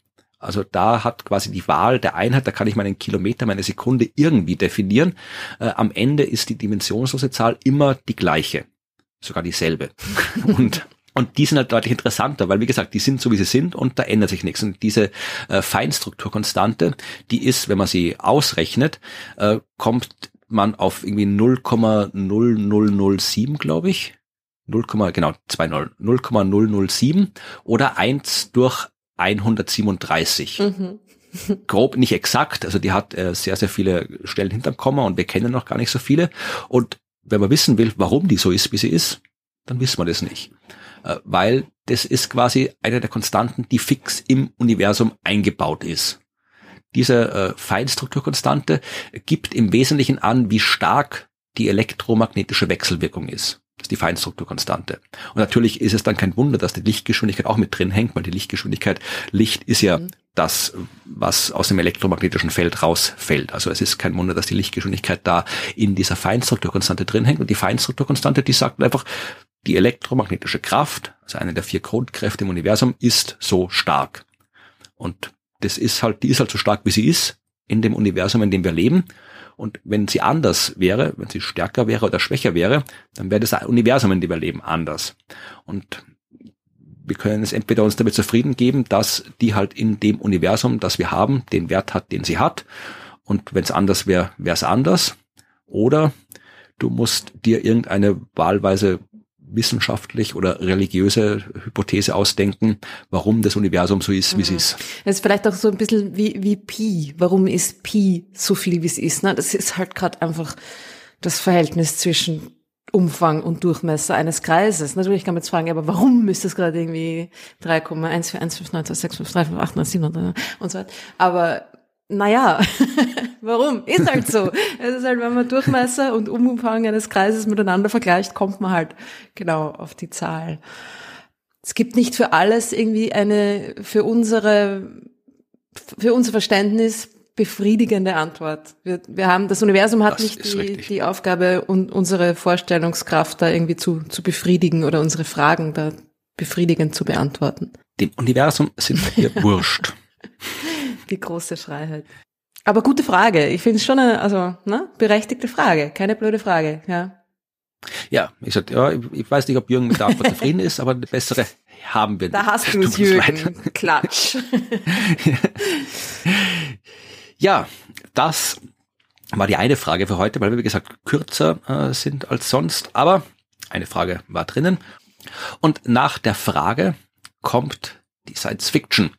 [0.43, 4.11] Also da hat quasi die Wahl der Einheit, da kann ich meinen Kilometer, meine Sekunde
[4.15, 5.15] irgendwie definieren.
[5.61, 8.65] Äh, am Ende ist die dimensionslose Zahl immer die gleiche,
[9.21, 9.91] sogar dieselbe.
[10.45, 13.45] und und die sind halt deutlich interessanter, weil wie gesagt, die sind so wie sie
[13.45, 14.63] sind und da ändert sich nichts.
[14.63, 15.11] Und diese
[15.49, 16.95] äh, Feinstrukturkonstante,
[17.31, 18.99] die ist, wenn man sie ausrechnet,
[19.37, 20.09] äh, kommt
[20.49, 24.15] man auf irgendwie 0,0007, glaube ich.
[24.67, 27.33] 0, genau, 2,0, 0,007
[27.65, 28.89] oder 1 durch
[29.23, 30.59] 137.
[30.59, 30.99] Mhm.
[31.67, 35.25] Grob nicht exakt, also die hat äh, sehr, sehr viele Stellen hinterm Komma und wir
[35.25, 36.31] kennen noch gar nicht so viele.
[36.69, 39.23] Und wenn man wissen will, warum die so ist, wie sie ist,
[39.65, 40.53] dann wissen wir das nicht.
[41.05, 46.21] Äh, weil das ist quasi eine der Konstanten, die fix im Universum eingebaut ist.
[46.95, 48.81] Diese äh, Feinstrukturkonstante
[49.25, 53.62] gibt im Wesentlichen an, wie stark die elektromagnetische Wechselwirkung ist.
[53.79, 55.01] Das ist die Feinstrukturkonstante.
[55.35, 58.23] Und natürlich ist es dann kein Wunder, dass die Lichtgeschwindigkeit auch mit drin hängt, weil
[58.23, 59.01] die Lichtgeschwindigkeit,
[59.31, 60.09] Licht ist ja mhm.
[60.35, 63.53] das, was aus dem elektromagnetischen Feld rausfällt.
[63.53, 65.45] Also es ist kein Wunder, dass die Lichtgeschwindigkeit da
[65.75, 67.41] in dieser Feinstrukturkonstante drin hängt.
[67.41, 69.05] Und die Feinstrukturkonstante, die sagt einfach,
[69.67, 74.27] die elektromagnetische Kraft, also eine der vier Grundkräfte im Universum, ist so stark.
[74.95, 78.43] Und das ist halt, die ist halt so stark, wie sie ist in dem Universum,
[78.43, 79.05] in dem wir leben.
[79.57, 82.85] Und wenn sie anders wäre, wenn sie stärker wäre oder schwächer wäre,
[83.15, 85.17] dann wäre das Universum, in dem wir leben, anders.
[85.65, 86.05] Und
[87.05, 90.99] wir können es entweder uns damit zufrieden geben, dass die halt in dem Universum, das
[90.99, 92.65] wir haben, den Wert hat, den sie hat.
[93.25, 95.17] Und wenn es anders wäre, wäre es anders.
[95.67, 96.13] Oder
[96.79, 99.01] du musst dir irgendeine wahlweise
[99.55, 102.79] wissenschaftlich oder religiöse Hypothese ausdenken,
[103.11, 104.43] warum das Universum so ist, wie mhm.
[104.43, 104.77] es ist.
[105.05, 107.15] Das ist vielleicht auch so ein bisschen wie, wie Pi.
[107.19, 109.23] Warum ist Pi so viel, wie es ist?
[109.23, 109.35] Ne?
[109.35, 110.57] Das ist halt gerade einfach
[111.21, 112.53] das Verhältnis zwischen
[112.93, 114.97] Umfang und Durchmesser eines Kreises.
[114.97, 117.31] Natürlich kann man jetzt fragen, aber warum ist das gerade irgendwie
[117.65, 120.93] 3,1415926535897 und so weiter.
[121.17, 121.65] Aber
[122.17, 122.61] naja,
[123.41, 123.85] warum?
[123.87, 124.51] Ist halt so.
[124.79, 128.95] Es ist halt, wenn man Durchmesser und Umfang eines Kreises miteinander vergleicht, kommt man halt
[129.35, 130.59] genau auf die Zahl.
[131.63, 135.03] Es gibt nicht für alles irgendwie eine, für unsere,
[135.99, 138.75] für unser Verständnis befriedigende Antwort.
[138.85, 143.49] Wir, wir haben, das Universum hat das nicht die, die Aufgabe, un, unsere Vorstellungskraft da
[143.49, 145.93] irgendwie zu, zu befriedigen oder unsere Fragen da
[146.37, 147.73] befriedigend zu beantworten.
[148.01, 149.95] Dem Universum sind wir wurscht.
[151.13, 152.07] Die große Freiheit.
[152.65, 153.49] Aber gute Frage.
[153.49, 155.91] Ich finde es schon eine, also, ne, berechtigte Frage.
[155.91, 157.19] Keine blöde Frage, ja.
[158.09, 160.93] Ja, ich sag, ja, ich weiß nicht, ob Jürgen mit der Antwort zufrieden ist, aber
[160.93, 161.47] eine bessere
[161.85, 162.35] haben wir nicht.
[162.35, 163.61] Da hast du es, Jürgen.
[163.75, 164.39] Klatsch.
[167.37, 167.69] ja,
[168.15, 168.59] das
[169.33, 172.89] war die eine Frage für heute, weil wir, wie gesagt, kürzer äh, sind als sonst.
[172.95, 173.23] Aber
[173.69, 174.79] eine Frage war drinnen.
[175.61, 176.95] Und nach der Frage
[177.43, 179.11] kommt die Science Fiction.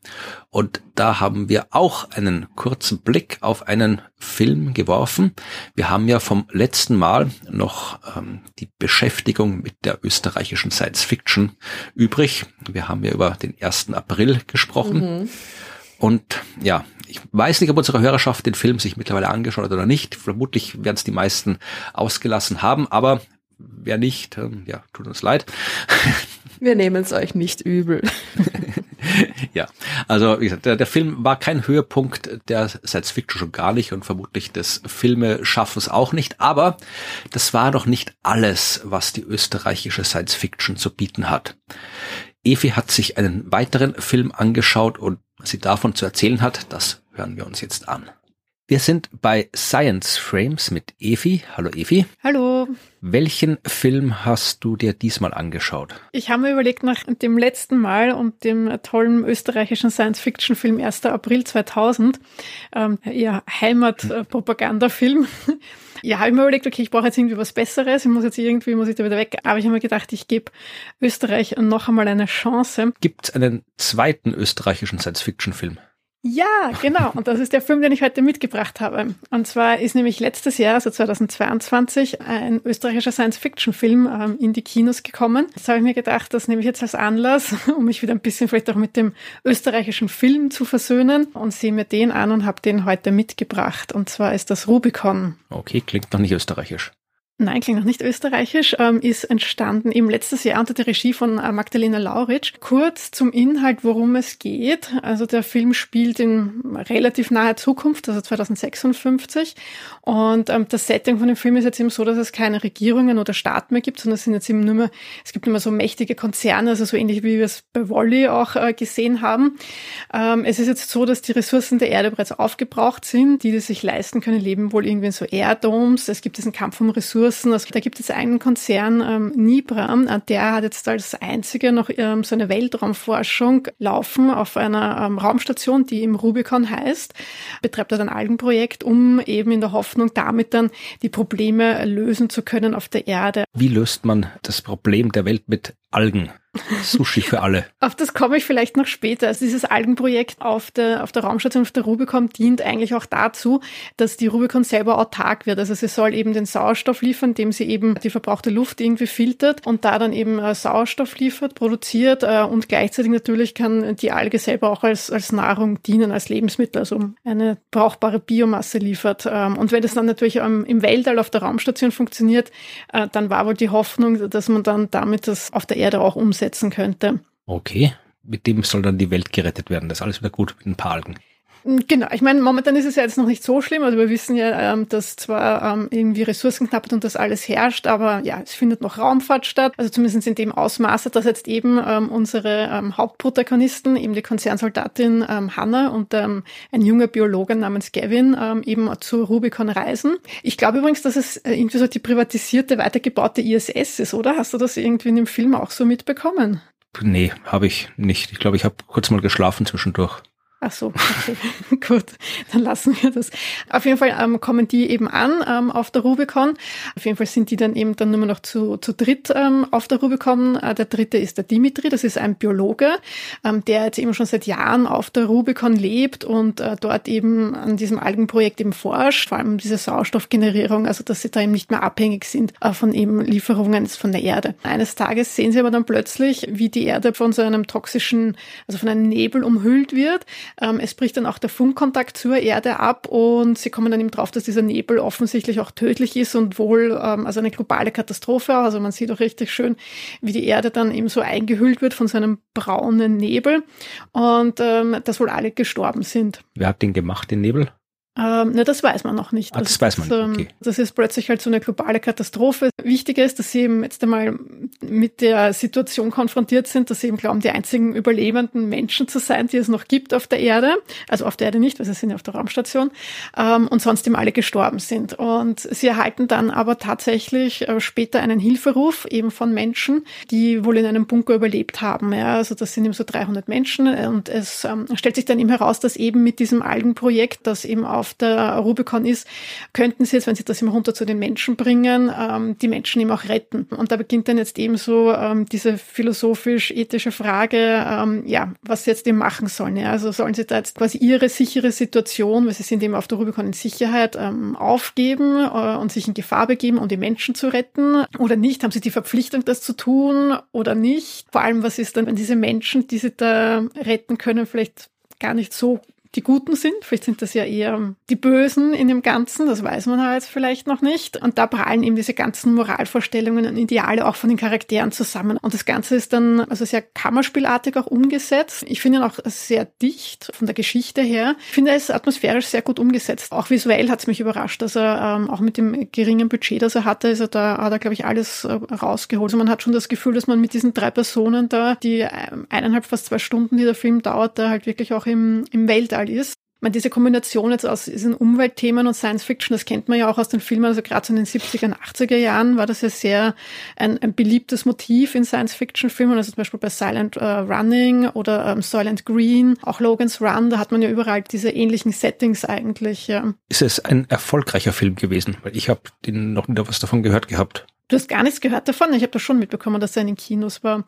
[0.49, 5.33] Und da haben wir auch einen kurzen Blick auf einen Film geworfen.
[5.75, 11.53] Wir haben ja vom letzten Mal noch ähm, die Beschäftigung mit der österreichischen Science Fiction
[11.95, 12.45] übrig.
[12.71, 13.93] Wir haben ja über den 1.
[13.93, 15.21] April gesprochen.
[15.21, 15.29] Mhm.
[15.97, 19.85] Und ja, ich weiß nicht, ob unsere Hörerschaft den Film sich mittlerweile angeschaut hat oder
[19.85, 20.15] nicht.
[20.15, 21.57] Vermutlich werden es die meisten
[21.93, 23.21] ausgelassen haben, aber
[23.57, 25.45] wer nicht, ähm, ja, tut uns leid.
[26.59, 28.01] Wir nehmen es euch nicht übel.
[29.53, 29.67] ja,
[30.07, 33.93] also wie gesagt, der, der, Film war kein Höhepunkt der Science Fiction schon gar nicht
[33.93, 36.77] und vermutlich des Filmeschaffens auch nicht, aber
[37.31, 41.55] das war doch nicht alles, was die österreichische Science Fiction zu bieten hat.
[42.43, 47.01] Evi hat sich einen weiteren Film angeschaut und was sie davon zu erzählen hat, das
[47.13, 48.09] hören wir uns jetzt an.
[48.65, 51.43] Wir sind bei Science Frames mit Evi.
[51.57, 52.05] Hallo Evi.
[52.23, 52.69] Hallo.
[53.01, 55.93] Welchen Film hast du dir diesmal angeschaut?
[56.13, 61.05] Ich habe mir überlegt, nach dem letzten Mal und dem tollen österreichischen Science-Fiction-Film 1.
[61.07, 62.21] April 2000,
[62.73, 65.27] ähm, ihr Heimat-Propagandafilm,
[66.01, 68.37] ja, habe ich mir überlegt, okay, ich brauche jetzt irgendwie was Besseres, ich muss jetzt
[68.37, 69.39] irgendwie, muss ich da wieder weg.
[69.43, 70.53] Aber ich habe mir gedacht, ich gebe
[71.01, 72.93] Österreich noch einmal eine Chance.
[73.01, 75.79] Gibt es einen zweiten österreichischen Science-Fiction-Film?
[76.25, 77.11] Ja, genau.
[77.13, 79.13] Und das ist der Film, den ich heute mitgebracht habe.
[79.29, 85.03] Und zwar ist nämlich letztes Jahr, also 2022, ein österreichischer Science-Fiction-Film ähm, in die Kinos
[85.03, 85.47] gekommen.
[85.53, 88.21] Das habe ich mir gedacht, das nehme ich jetzt als Anlass, um mich wieder ein
[88.21, 89.11] bisschen vielleicht auch mit dem
[89.43, 93.91] österreichischen Film zu versöhnen und sehe mir den an und habe den heute mitgebracht.
[93.91, 95.35] Und zwar ist das Rubicon.
[95.49, 96.93] Okay, klingt noch nicht österreichisch.
[97.43, 101.39] Nein, klingt noch nicht österreichisch, ähm, ist entstanden im letztes Jahr unter der Regie von
[101.39, 102.53] äh, Magdalena Lauritsch.
[102.61, 104.93] Kurz zum Inhalt, worum es geht.
[105.01, 109.55] Also der Film spielt in relativ naher Zukunft, also 2056.
[110.01, 113.17] Und ähm, das Setting von dem Film ist jetzt eben so, dass es keine Regierungen
[113.17, 114.91] oder Staat mehr gibt, sondern es sind jetzt eben nur mehr,
[115.25, 118.55] es gibt mehr so mächtige Konzerne, also so ähnlich wie wir es bei Wally auch
[118.55, 119.57] äh, gesehen haben.
[120.13, 123.43] Ähm, es ist jetzt so, dass die Ressourcen der Erde bereits aufgebraucht sind.
[123.43, 126.07] Die, die sich leisten können, leben wohl irgendwie in so Airdomes.
[126.07, 127.53] Es gibt diesen Kampf um Ressourcen Ressourcen.
[127.53, 131.89] Also da gibt es einen Konzern, ähm, Nibra, äh, der hat jetzt als einziger noch
[131.95, 137.13] ähm, so eine Weltraumforschung laufen auf einer ähm, Raumstation, die im Rubicon heißt,
[137.61, 140.69] betreibt dort ein Algenprojekt, um eben in der Hoffnung, damit dann
[141.01, 143.45] die Probleme lösen zu können auf der Erde.
[143.53, 146.31] Wie löst man das Problem der Welt mit Algen?
[146.83, 147.65] Sushi für alle.
[147.79, 149.27] Auf das komme ich vielleicht noch später.
[149.27, 153.61] Also dieses Algenprojekt auf der, auf der Raumstation, auf der Rubicon dient eigentlich auch dazu,
[153.97, 155.57] dass die Rubicon selber autark wird.
[155.57, 159.65] Also sie soll eben den Sauerstoff liefern, indem sie eben die verbrauchte Luft irgendwie filtert
[159.65, 164.37] und da dann eben äh, Sauerstoff liefert, produziert äh, und gleichzeitig natürlich kann die Alge
[164.37, 169.27] selber auch als, als Nahrung dienen, als Lebensmittel, also eine brauchbare Biomasse liefert.
[169.29, 172.51] Ähm, und wenn das dann natürlich im Weltall auf der Raumstation funktioniert,
[172.91, 176.15] äh, dann war wohl die Hoffnung, dass man dann damit das auf der Erde auch
[176.15, 177.19] umsetzt umsetzen könnte.
[177.45, 179.89] Okay, mit dem soll dann die Welt gerettet werden.
[179.89, 181.15] Das ist alles wieder gut mit ein paar Algen.
[181.65, 183.83] Genau, ich meine, momentan ist es ja jetzt noch nicht so schlimm.
[183.83, 188.19] Also wir wissen ja, ähm, dass zwar ähm, irgendwie Ressourcenknappheit und das alles herrscht, aber
[188.23, 189.73] ja, es findet noch Raumfahrt statt.
[189.77, 195.25] Also zumindest in dem Ausmaße, dass jetzt eben ähm, unsere ähm, Hauptprotagonisten, eben die Konzernsoldatin
[195.27, 200.17] ähm, Hannah und ähm, ein junger Biologe namens Gavin ähm, eben zu Rubicon reisen.
[200.41, 204.35] Ich glaube übrigens, dass es äh, irgendwie so die privatisierte, weitergebaute ISS ist, oder?
[204.37, 206.61] Hast du das irgendwie in dem Film auch so mitbekommen?
[207.01, 208.31] Nee, habe ich nicht.
[208.31, 210.21] Ich glaube, ich habe kurz mal geschlafen zwischendurch.
[210.65, 211.35] Ach so, okay.
[211.87, 212.05] gut,
[212.53, 213.31] dann lassen wir das.
[213.69, 216.53] Auf jeden Fall ähm, kommen die eben an ähm, auf der Rubicon.
[216.95, 219.89] Auf jeden Fall sind die dann eben dann nur noch zu, zu dritt ähm, auf
[219.89, 220.55] der Rubicon.
[220.55, 222.91] Äh, der dritte ist der Dimitri, das ist ein Biologe,
[223.43, 227.55] ähm, der jetzt eben schon seit Jahren auf der Rubicon lebt und äh, dort eben
[227.55, 231.71] an diesem Algenprojekt eben forscht, vor allem diese Sauerstoffgenerierung, also dass sie da eben nicht
[231.71, 234.55] mehr abhängig sind äh, von eben Lieferungen von der Erde.
[234.63, 238.77] Eines Tages sehen sie aber dann plötzlich, wie die Erde von so einem toxischen, also
[238.77, 240.25] von einem Nebel umhüllt wird
[240.61, 244.11] ähm, es bricht dann auch der Funkkontakt zur Erde ab und sie kommen dann eben
[244.11, 248.55] drauf, dass dieser Nebel offensichtlich auch tödlich ist und wohl ähm, also eine globale Katastrophe.
[248.55, 249.75] Also man sieht auch richtig schön,
[250.21, 253.63] wie die Erde dann eben so eingehüllt wird von so einem braunen Nebel
[254.11, 256.41] und ähm, dass wohl alle gestorben sind.
[256.55, 257.69] Wer hat den gemacht, den Nebel?
[258.15, 259.55] Ähm, ne, das weiß man noch nicht.
[259.55, 260.17] Ah, das, das weiß man nicht.
[260.17, 260.47] Ähm, okay.
[260.61, 262.69] Das ist plötzlich halt so eine globale Katastrophe.
[262.83, 264.37] Wichtig ist, dass sie eben jetzt einmal
[264.81, 269.47] mit der Situation konfrontiert sind, dass sie eben glauben, die einzigen überlebenden Menschen zu sein,
[269.47, 270.75] die es noch gibt auf der Erde.
[271.09, 272.91] Also auf der Erde nicht, weil sie sind ja auf der Raumstation.
[273.35, 275.13] Ähm, und sonst eben alle gestorben sind.
[275.13, 280.77] Und sie erhalten dann aber tatsächlich äh, später einen Hilferuf eben von Menschen, die wohl
[280.77, 282.13] in einem Bunker überlebt haben.
[282.13, 283.87] Ja, also das sind eben so 300 Menschen.
[283.87, 287.85] Und es ähm, stellt sich dann eben heraus, dass eben mit diesem Algenprojekt, das eben
[287.85, 289.25] auch auf der Rubicon ist,
[289.71, 293.01] könnten sie jetzt, wenn sie das immer runter zu den Menschen bringen, ähm, die Menschen
[293.01, 293.63] eben auch retten.
[293.69, 298.91] Und da beginnt dann jetzt eben so ähm, diese philosophisch-ethische Frage, ähm, ja, was sie
[298.91, 299.77] jetzt eben machen sollen.
[299.77, 299.91] Ja?
[299.91, 303.19] Also sollen sie da jetzt quasi ihre sichere Situation, weil sie sind eben auf der
[303.19, 307.47] Rubicon in Sicherheit, ähm, aufgeben äh, und sich in Gefahr begeben, um die Menschen zu
[307.47, 308.63] retten oder nicht?
[308.63, 311.27] Haben sie die Verpflichtung, das zu tun oder nicht?
[311.31, 314.89] Vor allem, was ist dann, wenn diese Menschen, die sie da retten können, vielleicht
[315.19, 315.79] gar nicht so
[316.15, 316.75] die Guten sind.
[316.81, 320.67] Vielleicht sind das ja eher die Bösen in dem Ganzen, das weiß man halt vielleicht
[320.67, 321.17] noch nicht.
[321.17, 325.37] Und da prallen eben diese ganzen Moralvorstellungen und Ideale auch von den Charakteren zusammen.
[325.37, 328.63] Und das Ganze ist dann also sehr kammerspielartig auch umgesetzt.
[328.67, 331.35] Ich finde ihn auch sehr dicht von der Geschichte her.
[331.47, 333.31] Ich finde, er ist atmosphärisch sehr gut umgesetzt.
[333.31, 336.75] Auch visuell hat es mich überrascht, dass er ähm, auch mit dem geringen Budget, das
[336.75, 339.31] er hatte, ist er da, hat er, glaube ich, alles äh, rausgeholt.
[339.31, 342.45] Also man hat schon das Gefühl, dass man mit diesen drei Personen da, die ähm,
[342.49, 346.02] eineinhalb, fast zwei Stunden, die der Film dauert, da halt wirklich auch im, im Weltall
[346.03, 346.35] Weltall ist.
[346.61, 350.17] Man, diese Kombination jetzt aus diesen Umweltthemen und Science Fiction, das kennt man ja auch
[350.17, 352.89] aus den Filmen, also gerade so in den 70er und 80er Jahren war das ja
[352.89, 353.35] sehr
[353.75, 358.07] ein, ein beliebtes Motiv in Science Fiction Filmen, also zum Beispiel bei Silent uh, Running
[358.07, 362.45] oder ähm, Silent Green, auch Logan's Run, da hat man ja überall diese ähnlichen Settings
[362.45, 363.09] eigentlich.
[363.09, 363.33] Ja.
[363.49, 365.35] Ist es ein erfolgreicher Film gewesen?
[365.43, 367.65] Weil ich habe noch nie was davon gehört gehabt.
[367.89, 368.93] Du hast gar nichts gehört davon.
[368.93, 370.85] Ich habe das schon mitbekommen, dass er in den Kinos war.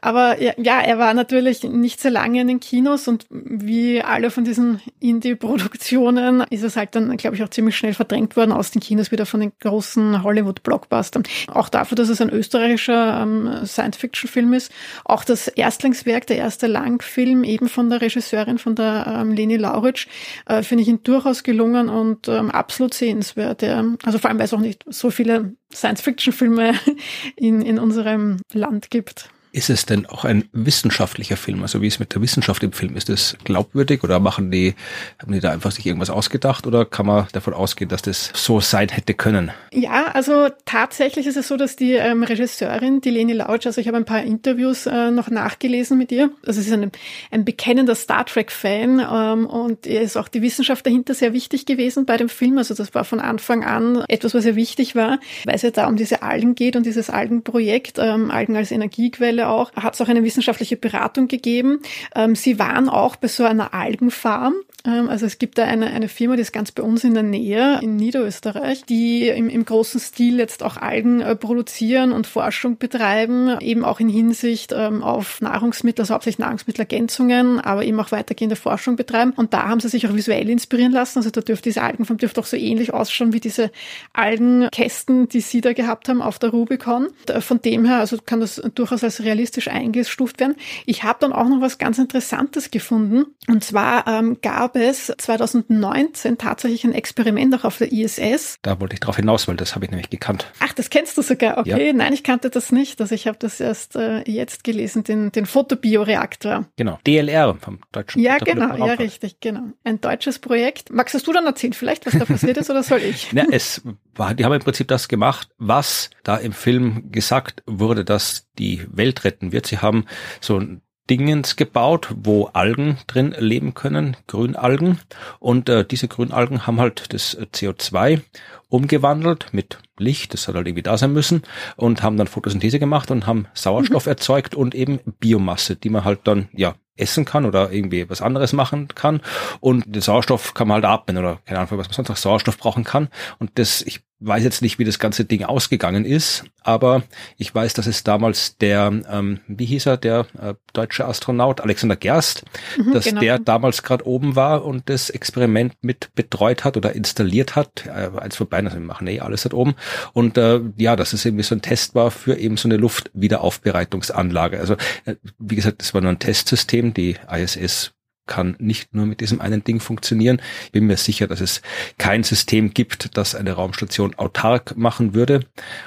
[0.00, 4.44] Aber ja, er war natürlich nicht sehr lange in den Kinos und wie alle von
[4.44, 8.80] diesen Indie-Produktionen ist es halt dann, glaube ich, auch ziemlich schnell verdrängt worden aus den
[8.80, 11.22] Kinos wieder von den großen Hollywood-Blockbustern.
[11.48, 14.72] Auch dafür, dass es ein österreichischer ähm, Science-Fiction-Film ist.
[15.04, 20.06] Auch das Erstlingswerk, der erste Langfilm eben von der Regisseurin, von der ähm, Leni Lauritsch,
[20.46, 23.62] äh, finde ich ihn durchaus gelungen und ähm, absolut sehenswert.
[23.62, 23.84] Ja.
[24.04, 26.74] Also vor allem, weil es auch nicht so viele Science-Fiction-Filme
[27.36, 29.30] in, in unserem Land gibt.
[29.56, 31.62] Ist es denn auch ein wissenschaftlicher Film?
[31.62, 34.74] Also wie es mit der Wissenschaft im Film ist, das glaubwürdig oder machen die,
[35.18, 38.60] haben die da einfach sich irgendwas ausgedacht oder kann man davon ausgehen, dass das so
[38.60, 39.52] sein hätte können?
[39.72, 43.88] Ja, also tatsächlich ist es so, dass die ähm, Regisseurin, die Leni Lautsch, also ich
[43.88, 46.30] habe ein paar Interviews äh, noch nachgelesen mit ihr.
[46.46, 46.92] Also sie ist ein,
[47.30, 52.04] ein bekennender Star Trek-Fan ähm, und ihr ist auch die Wissenschaft dahinter sehr wichtig gewesen
[52.04, 52.58] bei dem Film.
[52.58, 55.86] Also das war von Anfang an etwas, was ihr wichtig war, weil es ja da
[55.86, 60.08] um diese Algen geht und dieses Algenprojekt, ähm, Algen als Energiequelle auch, hat es auch
[60.08, 61.80] eine wissenschaftliche Beratung gegeben.
[62.14, 64.54] Ähm, sie waren auch bei so einer Algenfarm
[64.86, 67.80] also es gibt da eine, eine Firma, die ist ganz bei uns in der Nähe,
[67.82, 73.58] in Niederösterreich, die im, im großen Stil jetzt auch Algen äh, produzieren und Forschung betreiben,
[73.60, 78.94] eben auch in Hinsicht ähm, auf Nahrungsmittel, also hauptsächlich Nahrungsmittelergänzungen, aber eben auch weitergehende Forschung
[78.94, 79.32] betreiben.
[79.34, 81.18] Und da haben sie sich auch visuell inspirieren lassen.
[81.18, 83.72] Also da dürfte diese Algenform dürfte auch so ähnlich ausschauen wie diese
[84.12, 87.08] Algenkästen, die sie da gehabt haben auf der Rubicon.
[87.40, 90.54] Von dem her, also kann das durchaus als realistisch eingestuft werden.
[90.84, 93.26] Ich habe dann auch noch was ganz Interessantes gefunden.
[93.48, 98.56] Und zwar ähm, gab es 2019 tatsächlich ein Experiment auch auf der ISS.
[98.62, 100.50] Da wollte ich drauf hinaus, weil das habe ich nämlich gekannt.
[100.60, 101.58] Ach, das kennst du sogar.
[101.58, 101.92] Okay, ja.
[101.92, 103.00] nein, ich kannte das nicht.
[103.00, 106.66] Also ich habe das erst äh, jetzt gelesen, den, den Fotobioreaktor.
[106.76, 108.20] Genau, DLR vom deutschen.
[108.20, 109.72] Ja, genau, ja, richtig, genau.
[109.84, 110.92] Ein deutsches Projekt.
[110.92, 113.28] Magst du dann erzählen vielleicht, was da passiert ist, oder soll ich?
[113.32, 113.82] Na, es
[114.14, 118.86] war, die haben im Prinzip das gemacht, was da im Film gesagt wurde, dass die
[118.90, 119.66] Welt retten wird.
[119.66, 120.06] Sie haben
[120.40, 124.98] so ein Dingens gebaut, wo Algen drin leben können, Grünalgen.
[125.38, 128.20] Und äh, diese Grünalgen haben halt das CO2
[128.68, 131.42] umgewandelt mit Licht, das hat halt irgendwie da sein müssen,
[131.76, 134.10] und haben dann Photosynthese gemacht und haben Sauerstoff mhm.
[134.10, 138.52] erzeugt und eben Biomasse, die man halt dann, ja, essen kann oder irgendwie was anderes
[138.52, 139.20] machen kann.
[139.60, 142.58] Und den Sauerstoff kann man halt atmen oder keine Ahnung, was man sonst noch Sauerstoff
[142.58, 143.08] brauchen kann.
[143.38, 147.02] Und das, ich weiß jetzt nicht, wie das ganze Ding ausgegangen ist, aber
[147.36, 151.96] ich weiß, dass es damals der, ähm, wie hieß er, der äh, deutsche Astronaut Alexander
[151.96, 152.44] Gerst,
[152.78, 153.20] mhm, dass genau.
[153.20, 157.84] der damals gerade oben war und das Experiment mit betreut hat oder installiert hat.
[157.86, 159.74] Äh, eins vorbei, also wir machen eh alles dort oben.
[160.12, 164.58] Und äh, ja, dass es irgendwie so ein Test war für eben so eine Luftwiederaufbereitungsanlage.
[164.58, 166.94] Also äh, wie gesagt, das war nur ein Testsystem.
[166.94, 167.92] Die ISS
[168.26, 170.40] kann nicht nur mit diesem einen Ding funktionieren.
[170.66, 171.62] Ich bin mir sicher, dass es
[171.98, 175.40] kein System gibt, das eine Raumstation autark machen würde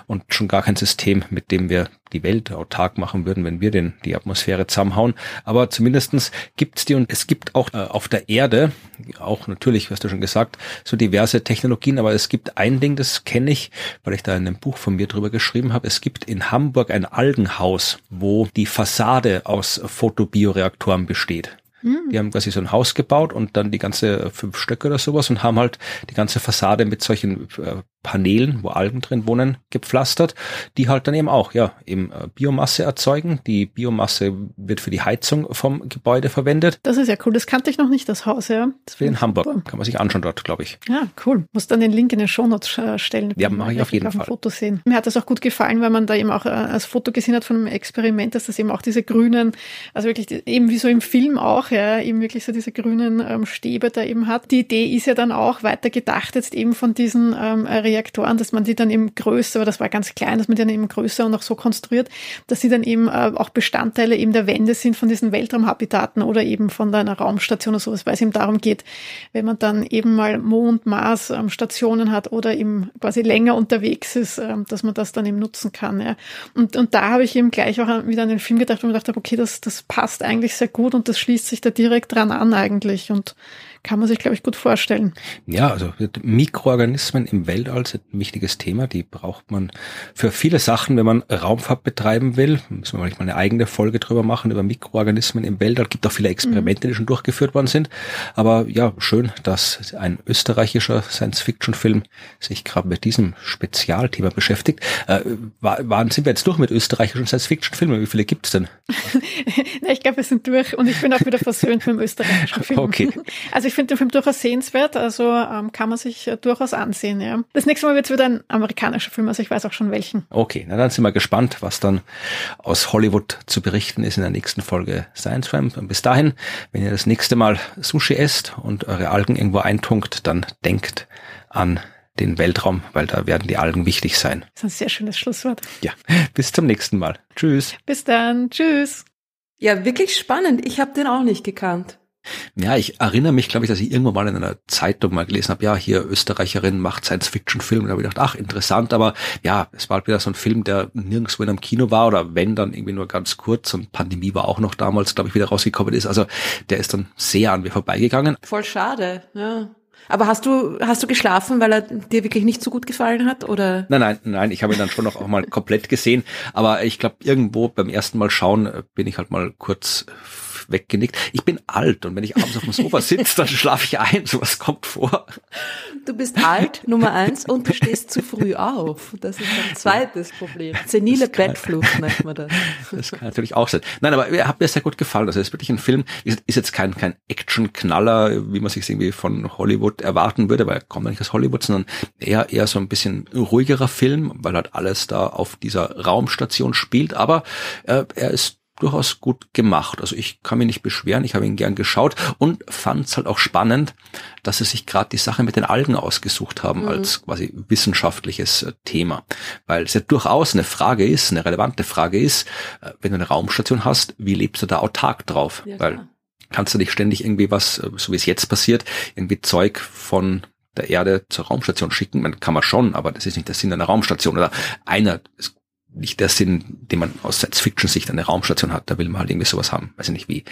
[0.08, 3.72] und schon gar kein System, mit dem wir die Welt autark machen würden, wenn wir
[3.72, 5.14] den, die Atmosphäre zusammenhauen.
[5.44, 8.72] Aber zumindestens gibt's die und es gibt auch äh, auf der Erde,
[9.20, 13.26] auch natürlich, hast du schon gesagt, so diverse Technologien, aber es gibt ein Ding, das
[13.26, 13.72] kenne ich,
[14.04, 15.88] weil ich da in einem Buch von mir drüber geschrieben habe.
[15.88, 21.58] Es gibt in Hamburg ein Algenhaus, wo die Fassade aus Photobioreaktoren besteht.
[22.12, 25.30] Die haben quasi so ein Haus gebaut und dann die ganze fünf Stöcke oder sowas
[25.30, 25.78] und haben halt
[26.10, 30.36] die ganze Fassade mit solchen äh, Paneelen, wo Algen drin wohnen, gepflastert,
[30.78, 33.42] die halt dann eben auch, ja, eben äh, Biomasse erzeugen.
[33.46, 36.80] Die Biomasse wird für die Heizung vom Gebäude verwendet.
[36.84, 37.34] Das ist ja cool.
[37.34, 38.70] Das kannte ich noch nicht, das Haus, ja.
[38.86, 39.46] Das in Hamburg.
[39.46, 39.62] Super.
[39.62, 40.80] Kann man sich anschauen dort, glaube ich.
[40.88, 41.46] Ja, cool.
[41.52, 43.34] Muss dann den Link in den Shownotes äh, stellen.
[43.38, 44.26] Ja, mache ich auf jeden auf Fall.
[44.26, 44.82] Foto sehen.
[44.86, 47.36] Mir hat das auch gut gefallen, weil man da eben auch äh, als Foto gesehen
[47.36, 49.52] hat von einem Experiment, dass das eben auch diese grünen,
[49.94, 53.46] also wirklich eben wie so im Film auch, ja, eben wirklich so diese grünen ähm,
[53.46, 54.52] Stäbe da eben hat.
[54.52, 58.52] Die Idee ist ja dann auch weiter gedacht jetzt eben von diesen ähm, Reaktoren, dass
[58.52, 60.88] man die dann eben größer, aber das war ganz klein, dass man die dann eben
[60.88, 62.10] größer und auch so konstruiert,
[62.48, 66.44] dass sie dann eben äh, auch Bestandteile eben der Wände sind von diesen Weltraumhabitaten oder
[66.44, 68.84] eben von einer Raumstation oder sowas, weil es eben darum geht,
[69.34, 74.16] wenn man dann eben mal Mond, Mars ähm, Stationen hat oder eben quasi länger unterwegs
[74.16, 76.00] ist, ähm, dass man das dann eben nutzen kann.
[76.02, 76.16] Ja.
[76.54, 79.10] Und, und da habe ich eben gleich auch wieder an den Film gedacht und gedacht
[79.16, 82.54] okay, das, das passt eigentlich sehr gut und das schließt sich da direkt dran an
[82.54, 83.36] eigentlich und
[83.84, 85.14] kann man sich, glaube ich, gut vorstellen.
[85.46, 88.88] Ja, also Mikroorganismen im Weltall sind ein wichtiges Thema.
[88.88, 89.72] Die braucht man
[90.14, 92.60] für viele Sachen, wenn man Raumfahrt betreiben will.
[92.70, 95.86] Müssen wir vielleicht mal eine eigene Folge drüber machen, über Mikroorganismen im Weltall.
[95.86, 96.92] Gibt auch viele Experimente, mhm.
[96.92, 97.90] die schon durchgeführt worden sind.
[98.36, 102.04] Aber ja, schön, dass ein österreichischer Science-Fiction-Film
[102.40, 104.82] sich gerade mit diesem Spezialthema beschäftigt.
[105.08, 105.22] Äh,
[105.62, 108.02] waren, sind wir jetzt durch mit österreichischen Science-Fiction-Filmen?
[108.02, 108.68] Wie viele gibt's denn?
[109.82, 112.64] Na, ich glaube, wir sind durch und ich bin auch wieder versöhnt mit dem österreichischen
[112.64, 112.80] Film.
[112.80, 113.10] Okay.
[113.52, 117.22] Also ich finde den Film durchaus sehenswert, also ähm, kann man sich äh, durchaus ansehen.
[117.22, 117.44] Ja.
[117.54, 120.26] Das nächste Mal wird es wieder ein amerikanischer Film, also ich weiß auch schon welchen.
[120.32, 122.02] Okay, na dann sind wir gespannt, was dann
[122.58, 125.78] aus Hollywood zu berichten ist in der nächsten Folge Science Tramp.
[125.78, 126.34] Und bis dahin,
[126.72, 131.08] wenn ihr das nächste Mal Sushi esst und eure Algen irgendwo eintunkt, dann denkt
[131.50, 131.80] an
[132.20, 134.46] den Weltraum, weil da werden die Algen wichtig sein.
[134.56, 135.62] Das ist ein sehr schönes Schlusswort.
[135.82, 135.92] Ja,
[136.34, 137.20] bis zum nächsten Mal.
[137.36, 137.76] Tschüss.
[137.86, 138.50] Bis dann.
[138.50, 139.06] Tschüss.
[139.60, 140.66] Ja, wirklich spannend.
[140.66, 141.99] Ich habe den auch nicht gekannt.
[142.56, 145.50] Ja, ich erinnere mich, glaube ich, dass ich irgendwann mal in einer Zeitung mal gelesen
[145.50, 147.86] habe, ja, hier Österreicherin macht Science-Fiction-Film.
[147.86, 149.14] Da habe ich gedacht, ach, interessant, aber
[149.44, 152.36] ja, es war halt wieder so ein Film, der nirgendwo in einem Kino war oder
[152.36, 155.48] wenn, dann irgendwie nur ganz kurz und Pandemie war auch noch damals, glaube ich, wieder
[155.48, 156.06] rausgekommen ist.
[156.06, 156.26] Also
[156.70, 158.36] der ist dann sehr an mir vorbeigegangen.
[158.44, 159.70] Voll schade, ja.
[160.08, 163.48] Aber hast du, hast du geschlafen, weil er dir wirklich nicht so gut gefallen hat,
[163.48, 163.86] oder?
[163.90, 166.24] Nein, nein, nein, ich habe ihn dann schon noch auch mal komplett gesehen.
[166.54, 170.08] Aber ich glaube, irgendwo beim ersten Mal schauen bin ich halt mal kurz
[170.72, 171.18] weggenickt.
[171.34, 174.26] Ich bin alt und wenn ich abends auf dem Sofa sitze, dann schlafe ich ein.
[174.26, 175.26] Sowas kommt vor.
[176.06, 179.14] Du bist alt, Nummer eins, und du stehst zu früh auf.
[179.20, 180.76] Das ist ein zweites Problem.
[180.86, 182.52] Senile Bettflucht nennt man das.
[182.92, 183.82] Das kann natürlich auch sein.
[184.02, 185.28] Nein, aber er hat mir sehr gut gefallen.
[185.28, 188.90] Also es ist wirklich ein Film, ist, ist jetzt kein, kein Action-Knaller, wie man sich
[188.90, 191.86] irgendwie von Hollywood erwarten würde, weil er kommt nicht aus Hollywood, sondern
[192.20, 197.14] eher, eher so ein bisschen ruhigerer Film, weil halt alles da auf dieser Raumstation spielt.
[197.14, 197.44] Aber
[197.84, 200.02] äh, er ist durchaus gut gemacht.
[200.02, 203.28] Also ich kann mich nicht beschweren, ich habe ihn gern geschaut und fand es halt
[203.28, 203.94] auch spannend,
[204.44, 206.88] dass sie sich gerade die Sache mit den Algen ausgesucht haben mhm.
[206.88, 209.24] als quasi wissenschaftliches äh, Thema.
[209.68, 212.48] Weil es ja durchaus eine Frage ist, eine relevante Frage ist,
[212.82, 215.64] äh, wenn du eine Raumstation hast, wie lebst du da autark drauf?
[215.66, 216.08] Ja, Weil
[216.52, 220.44] kannst du nicht ständig irgendwie was, äh, so wie es jetzt passiert, irgendwie Zeug von
[220.78, 222.22] der Erde zur Raumstation schicken.
[222.22, 224.52] Man kann man schon, aber das ist nicht der Sinn einer Raumstation oder
[224.86, 225.20] einer.
[225.38, 225.56] Es
[225.94, 228.84] nicht der Sinn, den man aus Science-Fiction-Sicht eine Raumstation hat.
[228.90, 229.94] Da will man halt irgendwie sowas haben.
[229.98, 230.44] Weiß ich nicht, wie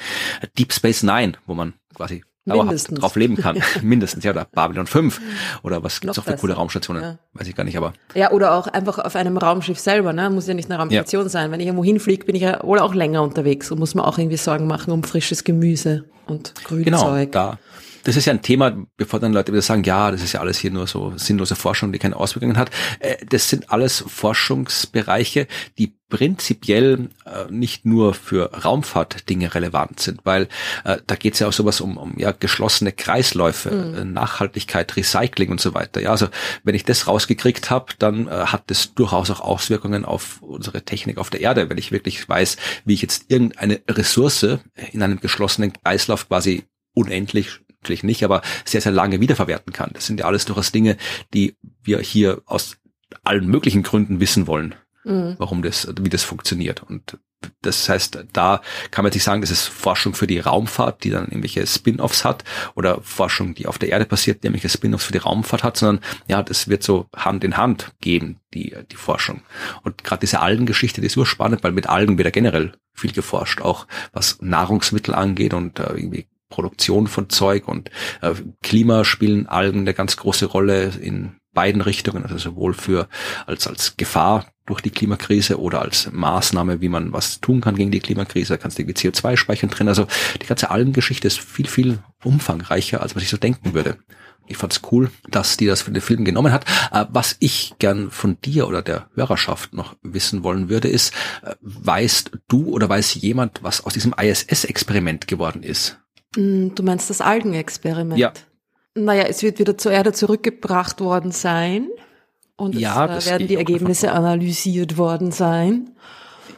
[0.58, 3.62] Deep Space Nine, wo man quasi dauerhaft drauf leben kann.
[3.82, 5.22] Mindestens, ja, oder Babylon 5.
[5.64, 7.04] Oder was gibt's noch für coole Raumstationen?
[7.04, 7.20] Ja.
[7.34, 7.94] Weiß ich gar nicht, aber.
[8.16, 10.30] Ja, oder auch einfach auf einem Raumschiff selber, ne?
[10.30, 11.30] Muss ja nicht eine Raumstation ja.
[11.30, 11.52] sein.
[11.52, 14.18] Wenn ich irgendwo hinfliege, bin ich ja wohl auch länger unterwegs und muss mir auch
[14.18, 16.86] irgendwie Sorgen machen um frisches Gemüse und Grünzeug.
[16.86, 17.60] Genau, da
[18.08, 20.58] das ist ja ein Thema, bevor dann Leute wieder sagen, ja, das ist ja alles
[20.58, 22.72] hier nur so sinnlose Forschung, die keine Auswirkungen hat.
[23.00, 25.46] Äh, das sind alles Forschungsbereiche,
[25.78, 30.48] die prinzipiell äh, nicht nur für Raumfahrt Dinge relevant sind, weil
[30.86, 34.14] äh, da geht es ja auch sowas um, um ja geschlossene Kreisläufe, mhm.
[34.14, 36.00] Nachhaltigkeit, Recycling und so weiter.
[36.00, 36.30] Ja, also
[36.64, 41.18] wenn ich das rausgekriegt habe, dann äh, hat das durchaus auch Auswirkungen auf unsere Technik
[41.18, 42.56] auf der Erde, wenn ich wirklich weiß,
[42.86, 44.60] wie ich jetzt irgendeine Ressource
[44.94, 49.92] in einem geschlossenen Kreislauf quasi unendlich natürlich nicht, aber sehr, sehr lange wiederverwerten kann.
[49.94, 50.98] Das sind ja alles durchaus Dinge,
[51.34, 52.78] die wir hier aus
[53.24, 54.76] allen möglichen Gründen wissen wollen,
[55.06, 55.36] mhm.
[55.38, 56.84] warum das, wie das funktioniert.
[56.84, 57.18] Und
[57.62, 61.28] das heißt, da kann man sich sagen, das ist Forschung für die Raumfahrt, die dann
[61.28, 62.44] irgendwelche Spin-offs hat,
[62.76, 66.04] oder Forschung, die auf der Erde passiert, die irgendwelche Spin-offs für die Raumfahrt hat, sondern
[66.28, 69.44] ja, das wird so Hand in Hand gehen, die, die Forschung.
[69.84, 73.62] Und gerade diese Algengeschichte, die ist urspannend, weil mit Algen wird ja generell viel geforscht,
[73.62, 77.92] auch was Nahrungsmittel angeht und äh, irgendwie Produktion von Zeug und
[78.22, 83.08] äh, Klima spielen Algen eine ganz große Rolle in beiden Richtungen, also sowohl für
[83.48, 87.90] als als Gefahr durch die Klimakrise oder als Maßnahme, wie man was tun kann gegen
[87.90, 88.54] die Klimakrise.
[88.54, 89.88] Da kannst du irgendwie CO2 speichern drin.
[89.88, 90.08] Also
[90.42, 93.98] die ganze Algengeschichte ist viel, viel umfangreicher, als man sich so denken würde.
[94.48, 96.66] Ich fand's cool, dass die das für den Film genommen hat.
[96.92, 101.56] Äh, was ich gern von dir oder der Hörerschaft noch wissen wollen würde, ist, äh,
[101.62, 106.00] weißt du oder weiß jemand, was aus diesem ISS-Experiment geworden ist?
[106.36, 108.20] Hm, du meinst das Algenexperiment?
[108.20, 108.34] Ja.
[108.96, 111.88] Naja, es wird wieder zur Erde zurückgebracht worden sein.
[112.56, 115.92] Und ja, es, äh, werden die Ergebnisse analysiert worden sein.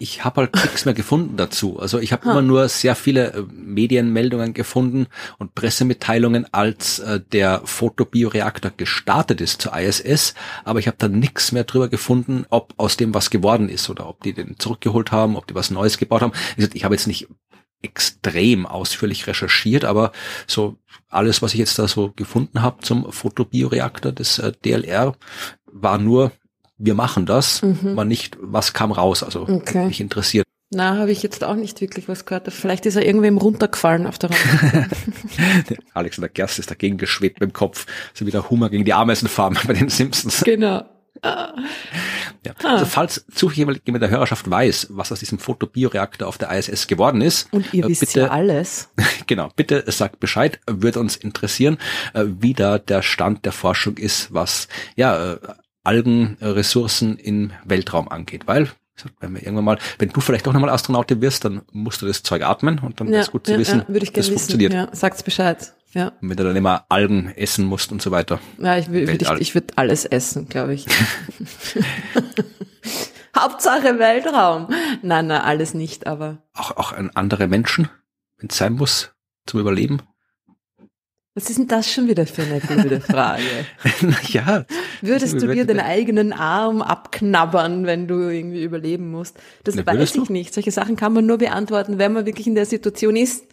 [0.01, 1.77] Ich habe halt nichts mehr gefunden dazu.
[1.77, 5.07] Also ich habe immer nur sehr viele äh, Medienmeldungen gefunden
[5.39, 10.35] und Pressemitteilungen, als äh, der Photobioreaktor gestartet ist zur ISS.
[10.63, 14.07] Aber ich habe da nichts mehr drüber gefunden, ob aus dem was geworden ist oder
[14.07, 16.33] ob die den zurückgeholt haben, ob die was Neues gebaut haben.
[16.55, 17.27] Ich habe jetzt nicht
[17.81, 20.11] extrem ausführlich recherchiert, aber
[20.47, 20.77] so
[21.09, 25.15] alles, was ich jetzt da so gefunden habe zum Photobioreaktor des äh, DLR,
[25.65, 26.31] war nur,
[26.77, 27.95] wir machen das, mhm.
[27.95, 29.23] war nicht, was kam raus.
[29.23, 29.85] Also okay.
[29.85, 30.45] mich interessiert.
[30.71, 32.51] Na, habe ich jetzt auch nicht wirklich was gehört.
[32.53, 34.87] Vielleicht ist er irgendwem runtergefallen auf der Rampe.
[35.95, 39.57] Alexander Gerst ist dagegen geschwebt mit dem Kopf, so wie der Hummer gegen die Ameisenfarm
[39.65, 40.43] bei den Simpsons.
[40.45, 40.83] Genau.
[42.45, 42.53] Ja.
[42.63, 47.21] Also falls zufällig jemand der Hörerschaft weiß, was aus diesem Photobioreaktor auf der ISS geworden
[47.21, 47.51] ist.
[47.51, 48.89] Und ihr äh, wisst bitte, ja alles.
[49.27, 51.77] Genau, bitte sagt Bescheid, würde uns interessieren,
[52.13, 55.39] äh, wie da der Stand der Forschung ist, was ja äh,
[55.83, 58.47] Algenressourcen im Weltraum angeht.
[58.47, 58.69] Weil
[59.19, 62.23] wenn wir irgendwann mal, wenn du vielleicht auch nochmal Astronautin wirst, dann musst du das
[62.23, 64.31] Zeug atmen und dann ja, ist gut zu ja, wissen, ja, würde ich gerne das
[64.31, 64.39] wissen.
[64.39, 64.73] funktioniert.
[64.73, 65.73] Ja, sagt's Bescheid.
[65.93, 66.09] Ja.
[66.21, 68.39] Und wenn du dann immer Algen essen musst und so weiter.
[68.59, 70.85] Ja, ich würde ich, ich würd alles essen, glaube ich.
[73.37, 74.67] Hauptsache Weltraum.
[75.01, 76.43] Nein, nein, alles nicht, aber.
[76.53, 77.89] Auch, auch an andere Menschen,
[78.37, 79.13] wenn es sein muss,
[79.45, 80.01] zum Überleben?
[81.39, 83.43] Was ist denn das schon wieder für eine blöde Frage?
[84.27, 84.65] ja.
[85.01, 89.37] Würdest du dir den eigenen Arm abknabbern, wenn du irgendwie überleben musst?
[89.63, 90.33] Das Na, weiß ich du?
[90.33, 90.53] nicht.
[90.53, 93.45] Solche Sachen kann man nur beantworten, wenn man wirklich in der Situation ist.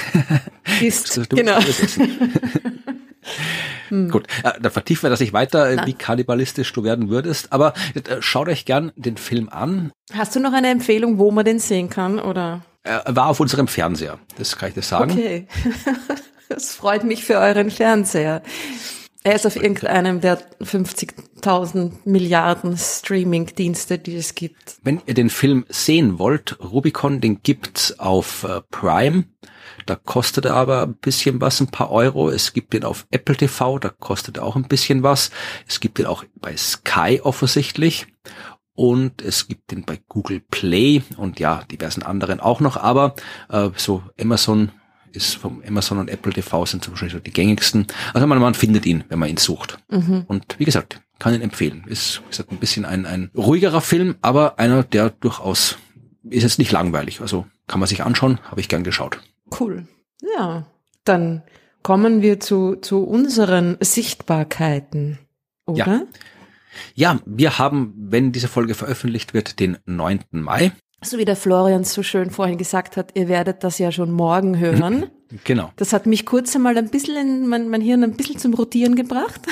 [0.80, 1.28] ist.
[1.28, 1.60] genau.
[3.90, 4.10] hm.
[4.10, 5.86] Gut, äh, da vertiefen wir das nicht weiter, Na.
[5.86, 7.52] wie kannibalistisch du werden würdest.
[7.52, 9.92] Aber äh, schaut euch gern den Film an.
[10.14, 12.62] Hast du noch eine Empfehlung, wo man den sehen kann, oder?
[12.84, 15.10] Er war auf unserem Fernseher, das kann ich dir sagen.
[15.10, 15.46] Okay.
[16.48, 18.42] Das freut mich für euren Fernseher.
[19.24, 24.76] Er ist auf irgendeinem der 50.000 Milliarden Streaming-Dienste, die es gibt.
[24.82, 29.24] Wenn ihr den Film sehen wollt, Rubicon, den gibt's auf äh, Prime.
[29.86, 32.30] Da kostet er aber ein bisschen was, ein paar Euro.
[32.30, 35.30] Es gibt den auf Apple TV, da kostet er auch ein bisschen was.
[35.66, 38.06] Es gibt den auch bei Sky offensichtlich.
[38.74, 42.76] Und es gibt den bei Google Play und ja, diversen anderen auch noch.
[42.76, 43.16] Aber
[43.50, 44.70] äh, so Amazon
[45.12, 47.86] ist vom Amazon und Apple TV sind zum Beispiel so die gängigsten.
[48.14, 49.78] Also man, man findet ihn, wenn man ihn sucht.
[49.90, 50.24] Mhm.
[50.26, 51.84] Und wie gesagt, kann ihn empfehlen.
[51.86, 55.78] Ist, wie gesagt, ein bisschen ein, ein ruhigerer Film, aber einer, der durchaus
[56.30, 57.20] ist jetzt nicht langweilig.
[57.20, 59.20] Also kann man sich anschauen, habe ich gern geschaut.
[59.58, 59.86] Cool.
[60.36, 60.66] Ja,
[61.04, 61.42] dann
[61.82, 65.18] kommen wir zu, zu unseren Sichtbarkeiten,
[65.66, 65.86] oder?
[66.94, 67.12] Ja.
[67.14, 70.20] ja, wir haben, wenn diese Folge veröffentlicht wird, den 9.
[70.30, 70.72] Mai.
[71.02, 74.58] So wie der Florian so schön vorhin gesagt hat, ihr werdet das ja schon morgen
[74.58, 75.10] hören.
[75.44, 75.72] Genau.
[75.76, 78.96] Das hat mich kurz einmal ein bisschen in mein, mein Hirn ein bisschen zum Rotieren
[78.96, 79.40] gebracht.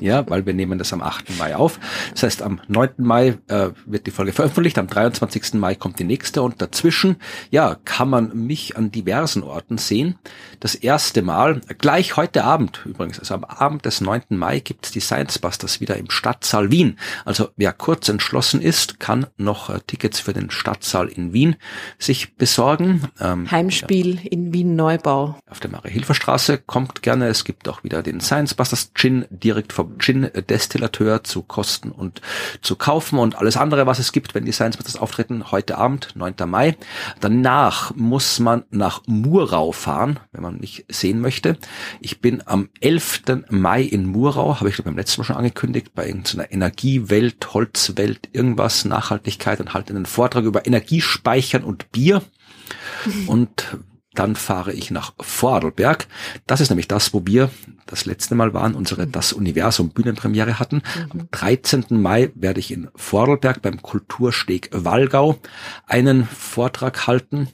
[0.00, 1.38] Ja, weil wir nehmen das am 8.
[1.38, 1.78] Mai auf.
[2.12, 2.90] Das heißt, am 9.
[2.98, 5.54] Mai äh, wird die Folge veröffentlicht, am 23.
[5.54, 7.16] Mai kommt die nächste und dazwischen,
[7.50, 10.16] ja, kann man mich an diversen Orten sehen.
[10.60, 14.22] Das erste Mal, gleich heute Abend übrigens, also am Abend des 9.
[14.30, 16.98] Mai gibt's die Science Busters wieder im Stadtsaal Wien.
[17.24, 21.56] Also wer kurz entschlossen ist, kann noch äh, Tickets für den Stadtsaal in Wien
[21.98, 23.02] sich besorgen.
[23.20, 24.30] Ähm, Heimspiel ja.
[24.30, 25.38] in Wien Neubau Genau.
[25.48, 27.28] Auf der Marie-Hilfer-Straße kommt gerne.
[27.28, 32.20] Es gibt auch wieder den Science Busters Gin direkt vom Gin-Destillateur zu kosten und
[32.60, 36.10] zu kaufen und alles andere, was es gibt, wenn die Science Busters auftreten, heute Abend,
[36.14, 36.34] 9.
[36.46, 36.76] Mai.
[37.20, 41.56] Danach muss man nach Murau fahren, wenn man mich sehen möchte.
[42.00, 43.22] Ich bin am 11.
[43.48, 48.84] Mai in Murau, habe ich beim letzten Mal schon angekündigt, bei irgendeiner Energiewelt, Holzwelt, irgendwas,
[48.84, 52.22] Nachhaltigkeit und halte einen Vortrag über Energiespeichern und Bier.
[53.28, 53.78] Und
[54.18, 56.06] dann fahre ich nach Vorarlberg.
[56.46, 57.50] Das ist nämlich das, wo wir
[57.86, 59.12] das letzte Mal waren, unsere mhm.
[59.12, 60.76] Das Universum Bühnenpremiere hatten.
[60.76, 61.10] Mhm.
[61.10, 61.84] Am 13.
[61.90, 65.38] Mai werde ich in Vorarlberg beim Kultursteg Wallgau
[65.86, 67.48] einen Vortrag halten.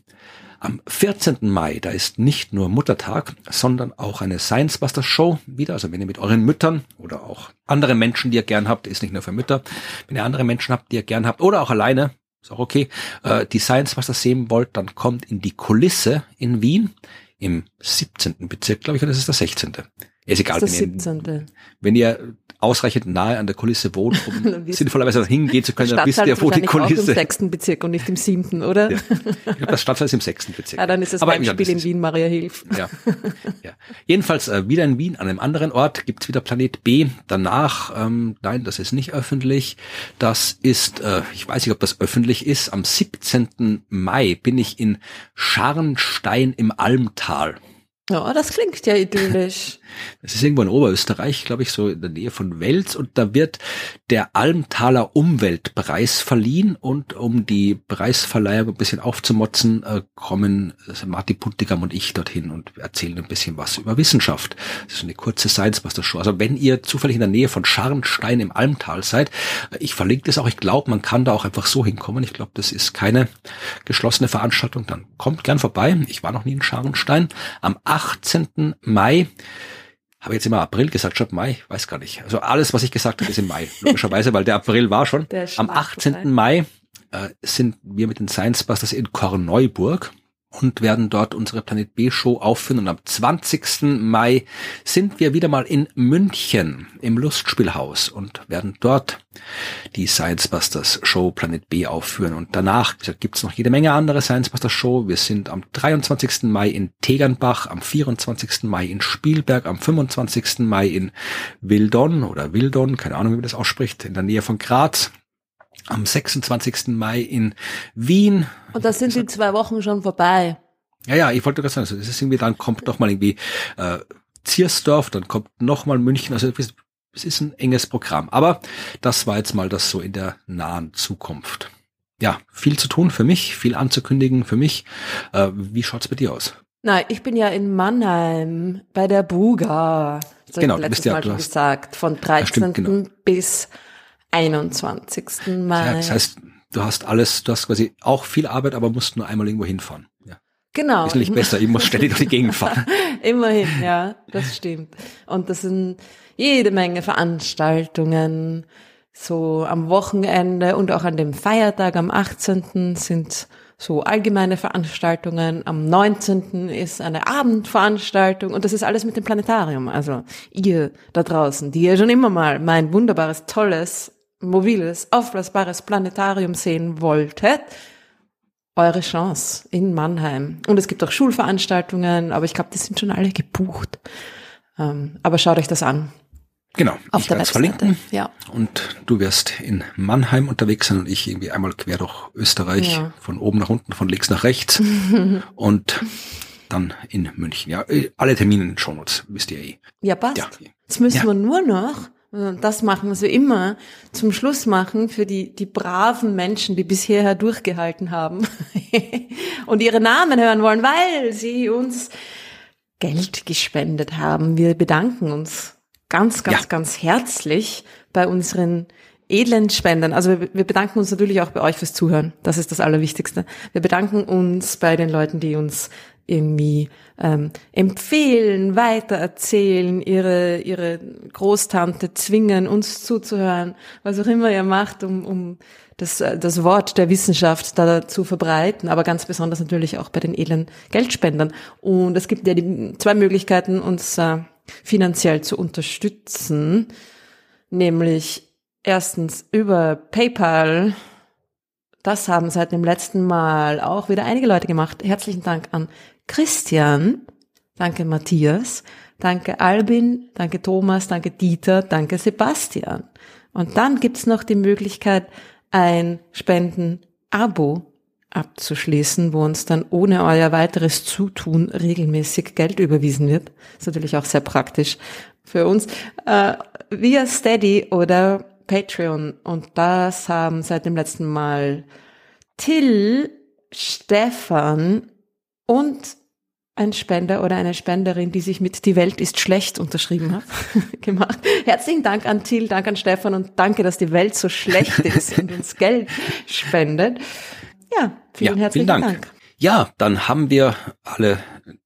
[0.61, 1.39] Am 14.
[1.41, 5.75] Mai, da ist nicht nur Muttertag, sondern auch eine Science Buster Show wieder.
[5.75, 9.03] Also wenn ihr mit euren Müttern oder auch andere Menschen, die ihr gern habt, ist
[9.03, 9.63] nicht nur für Mütter,
[10.07, 12.89] wenn ihr andere Menschen habt, die ihr gern habt oder auch alleine, ist auch okay.
[13.23, 16.91] Äh, die Science, was ihr sehen wollt, dann kommt in die Kulisse in Wien
[17.39, 18.49] im 17.
[18.49, 19.73] Bezirk, glaube ich, oder ist es der 16.
[20.25, 20.61] Ist egal.
[20.61, 21.47] Das ist der 17.
[21.81, 26.25] wenn ihr ausreichend nahe an der Kulisse wohnt, um sinnvollerweise hingehen zu können, dann wisst
[26.25, 27.03] ihr, wo die Kulisse.
[27.03, 28.91] Auch im sechsten Bezirk und nicht im siebten, oder?
[28.93, 28.99] Ja.
[28.99, 30.79] Ich glaube, das Stadtteil ist im sechsten Bezirk.
[30.79, 32.65] Ja, dann ist es ein Spiel in Wien, Maria Hilf.
[32.77, 32.89] Ja.
[33.65, 33.73] ja.
[34.07, 37.09] Jedenfalls äh, wieder in Wien, an einem anderen Ort gibt's wieder Planet B.
[37.27, 39.77] Danach, ähm, nein, das ist nicht öffentlich.
[40.21, 42.73] Das ist, äh, ich weiß nicht, ob das öffentlich ist.
[42.73, 43.83] Am 17.
[43.89, 44.99] Mai bin ich in
[45.35, 47.57] Scharnstein im Almtal.
[48.11, 49.79] Ja, das klingt ja idyllisch.
[50.23, 53.35] Das ist irgendwo in Oberösterreich, glaube ich, so in der Nähe von Wels und da
[53.35, 53.59] wird
[54.09, 60.73] der Almtaler Umweltpreis verliehen und um die Preisverleiher ein bisschen aufzumotzen, äh, kommen
[61.07, 64.57] Martin Puntigam und ich dorthin und erzählen ein bisschen was über Wissenschaft.
[64.87, 66.19] Das ist eine kurze Science Buster Show.
[66.19, 69.31] Also wenn ihr zufällig in der Nähe von Scharnstein im Almtal seid,
[69.73, 70.49] äh, ich verlinke das auch.
[70.49, 72.25] Ich glaube, man kann da auch einfach so hinkommen.
[72.25, 73.29] Ich glaube, das ist keine
[73.85, 74.87] geschlossene Veranstaltung.
[74.87, 75.97] Dann kommt gern vorbei.
[76.09, 77.29] Ich war noch nie in Scharnstein.
[77.61, 78.75] Am 18.
[78.81, 79.29] Mai
[80.19, 82.23] habe jetzt immer April gesagt, schon Mai, weiß gar nicht.
[82.23, 85.27] Also alles, was ich gesagt habe, ist im Mai, logischerweise, weil der April war schon.
[85.57, 86.31] Am 18.
[86.31, 86.65] Mai
[87.11, 90.13] äh, sind wir mit den Science Busters in Korneuburg
[90.61, 92.81] und werden dort unsere Planet B Show aufführen.
[92.81, 93.83] Und am 20.
[93.83, 94.45] Mai
[94.85, 99.19] sind wir wieder mal in München im Lustspielhaus und werden dort
[99.97, 102.35] die Science Busters Show Planet B aufführen.
[102.35, 105.09] Und danach gibt es noch jede Menge andere Science Busters Show.
[105.09, 106.45] Wir sind am 23.
[106.45, 108.65] Mai in Tegernbach, am 24.
[108.65, 110.61] Mai in Spielberg, am 25.
[110.61, 111.13] Mai in
[111.61, 115.11] Wildon oder Wildon, keine Ahnung, wie man das ausspricht, in der Nähe von Graz
[115.89, 116.89] am 26.
[116.89, 117.55] Mai in
[117.95, 118.47] Wien.
[118.73, 120.59] Und da sind die zwei Wochen schon vorbei.
[121.07, 123.37] Ja, ja, ich wollte gerade sagen, also das ist irgendwie, dann kommt noch mal irgendwie
[123.77, 123.99] äh,
[124.45, 126.53] Ziersdorf, dann kommt noch mal München, also
[127.15, 128.29] es ist ein enges Programm.
[128.31, 128.61] Aber
[129.01, 131.71] das war jetzt mal das so in der nahen Zukunft.
[132.21, 134.85] Ja, viel zu tun für mich, viel anzukündigen für mich.
[135.33, 136.55] Äh, wie schaut's bei dir aus?
[136.83, 140.21] Nein, ich bin ja in Mannheim bei der Buga.
[140.47, 141.97] Das genau, ich letztes ja, Mal schon gesagt.
[141.97, 142.47] Von 13.
[142.47, 143.09] Stimmt, genau.
[143.25, 143.69] bis
[144.33, 145.47] 21.
[145.59, 145.87] Mai.
[145.87, 146.39] Ja, das heißt,
[146.73, 150.09] du hast alles, du hast quasi auch viel Arbeit, aber musst nur einmal irgendwo hinfahren.
[150.25, 150.39] Ja.
[150.73, 151.07] Genau.
[151.07, 152.87] Ist nicht besser, ich muss ständig durch die Gegend fahren.
[153.23, 154.95] Immerhin, ja, das stimmt.
[155.27, 155.99] Und das sind
[156.37, 158.67] jede Menge Veranstaltungen,
[159.13, 162.97] so am Wochenende und auch an dem Feiertag am 18.
[162.97, 163.47] sind
[163.77, 165.67] so allgemeine Veranstaltungen.
[165.67, 166.69] Am 19.
[166.69, 169.89] ist eine Abendveranstaltung und das ist alles mit dem Planetarium.
[169.89, 170.23] Also
[170.53, 177.01] ihr da draußen, die ihr schon immer mal mein wunderbares, tolles, mobiles, aufblasbares Planetarium sehen
[177.01, 177.61] wolltet,
[178.77, 180.59] eure Chance in Mannheim.
[180.67, 183.99] Und es gibt auch Schulveranstaltungen, aber ich glaube, die sind schon alle gebucht.
[184.79, 186.13] Ähm, aber schaut euch das an.
[186.75, 187.99] Genau, Auf ich der werde es verlinken.
[188.11, 188.31] ja.
[188.51, 193.13] Und du wirst in Mannheim unterwegs sein und ich irgendwie einmal quer durch Österreich, Ja.
[193.21, 194.83] von oben nach unten, von links nach rechts
[195.55, 196.01] und
[196.71, 197.71] dann in München.
[197.71, 199.79] Ja, äh, alle Termine in den Shownotes, wisst ihr eh.
[200.01, 200.39] Ja, passt.
[200.39, 200.47] Ja.
[200.89, 201.25] Jetzt müssen Ja.
[201.25, 203.77] wir nur noch das machen, was wir immer
[204.13, 208.47] zum Schluss machen für die, die braven Menschen, die bis hierher durchgehalten haben
[209.67, 212.09] und ihre Namen hören wollen, weil sie uns
[213.01, 214.57] Geld gespendet haben.
[214.57, 215.77] Wir bedanken uns
[216.09, 216.67] ganz, ganz, Ja.
[216.69, 217.85] ganz herzlich
[218.15, 218.87] bei unseren
[219.29, 220.13] edlen Spendern.
[220.13, 222.33] Also wir, wir bedanken uns natürlich auch bei euch fürs Zuhören.
[222.43, 223.45] Das ist das Allerwichtigste.
[223.73, 225.91] Wir bedanken uns bei den Leuten, die uns
[226.27, 226.89] irgendwie
[227.19, 230.99] ähm, empfehlen, weitererzählen, ihre, ihre
[231.33, 235.59] Großtante zwingen, uns zuzuhören, was auch immer ihr macht, um, um
[235.97, 240.21] das, äh, das Wort der Wissenschaft da zu verbreiten, aber ganz besonders natürlich auch bei
[240.21, 241.53] den edlen Geldspendern.
[241.81, 244.39] Und es gibt ja die zwei Möglichkeiten, uns äh,
[244.85, 246.89] finanziell zu unterstützen,
[247.71, 250.95] nämlich erstens über PayPal.
[252.03, 255.05] Das haben seit dem letzten Mal auch wieder einige Leute gemacht.
[255.05, 255.89] Herzlichen Dank an
[256.33, 257.27] Christian,
[257.77, 258.85] danke Matthias,
[259.19, 263.05] danke Albin, danke Thomas, danke Dieter, danke Sebastian.
[263.53, 265.27] Und dann gibt's noch die Möglichkeit,
[265.73, 267.83] ein Spenden-Abo
[268.31, 273.53] abzuschließen, wo uns dann ohne euer weiteres Zutun regelmäßig Geld überwiesen wird.
[273.79, 274.97] Ist natürlich auch sehr praktisch
[275.45, 275.87] für uns.
[276.25, 276.55] Äh,
[276.89, 279.35] via Steady oder Patreon.
[279.45, 281.85] Und das haben seit dem letzten Mal
[282.57, 283.31] Till,
[283.71, 285.11] Stefan
[285.67, 286.22] und
[286.75, 290.45] ein Spender oder eine Spenderin, die sich mit Die Welt ist schlecht unterschrieben hat,
[291.03, 291.39] gemacht.
[291.65, 295.39] Herzlichen Dank an Till, Dank an Stefan und danke, dass die Welt so schlecht ist
[295.39, 296.09] und uns Geld
[296.47, 297.19] spendet.
[297.95, 299.05] Ja, vielen ja, herzlichen vielen Dank.
[299.05, 299.33] Dank.
[299.59, 300.75] Ja, dann haben wir
[301.05, 301.39] alle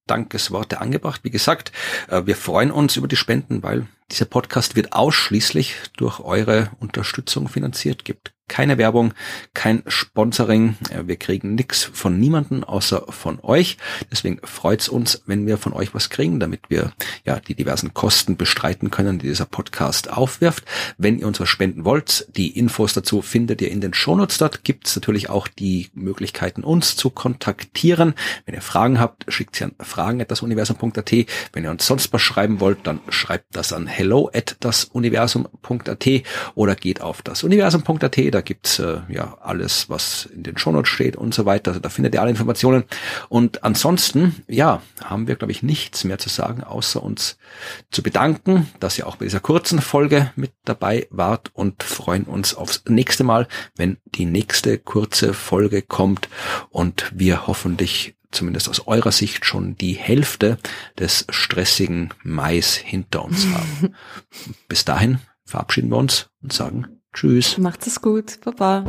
[0.06, 1.22] Dankesworte angebracht.
[1.24, 1.72] Wie gesagt,
[2.08, 7.48] äh, wir freuen uns über die Spenden, weil dieser Podcast wird ausschließlich durch eure Unterstützung
[7.48, 8.04] finanziert.
[8.04, 9.12] Gibt keine Werbung,
[9.54, 10.76] kein Sponsoring.
[10.90, 13.76] Äh, Wir kriegen nichts von niemanden außer von euch.
[14.10, 16.92] Deswegen freut's uns, wenn wir von euch was kriegen, damit wir
[17.24, 20.64] ja die diversen Kosten bestreiten können, die dieser Podcast aufwirft.
[20.96, 24.38] Wenn ihr uns was spenden wollt, die Infos dazu findet ihr in den Shownotes.
[24.38, 28.14] Dort gibt's natürlich auch die Möglichkeiten, uns zu kontaktieren.
[28.44, 31.12] Wenn ihr Fragen habt, schickt sie an fragen@dasuniversum.at.
[31.52, 36.06] Wenn ihr uns sonst was schreiben wollt, dann schreibt das an hello at dasuniversum.at
[36.54, 38.35] oder geht auf dasuniversum.at.
[38.36, 41.70] Da gibt's äh, ja alles, was in den Shownotes steht und so weiter.
[41.70, 42.84] Also da findet ihr alle Informationen.
[43.30, 47.38] Und ansonsten, ja, haben wir, glaube ich, nichts mehr zu sagen, außer uns
[47.90, 52.54] zu bedanken, dass ihr auch bei dieser kurzen Folge mit dabei wart und freuen uns
[52.54, 56.28] aufs nächste Mal, wenn die nächste kurze Folge kommt
[56.68, 60.58] und wir hoffentlich zumindest aus eurer Sicht schon die Hälfte
[60.98, 63.94] des stressigen Mais hinter uns haben.
[64.68, 67.56] Bis dahin verabschieden wir uns und sagen Tschüss.
[67.56, 68.38] Macht es gut.
[68.44, 68.84] Baba.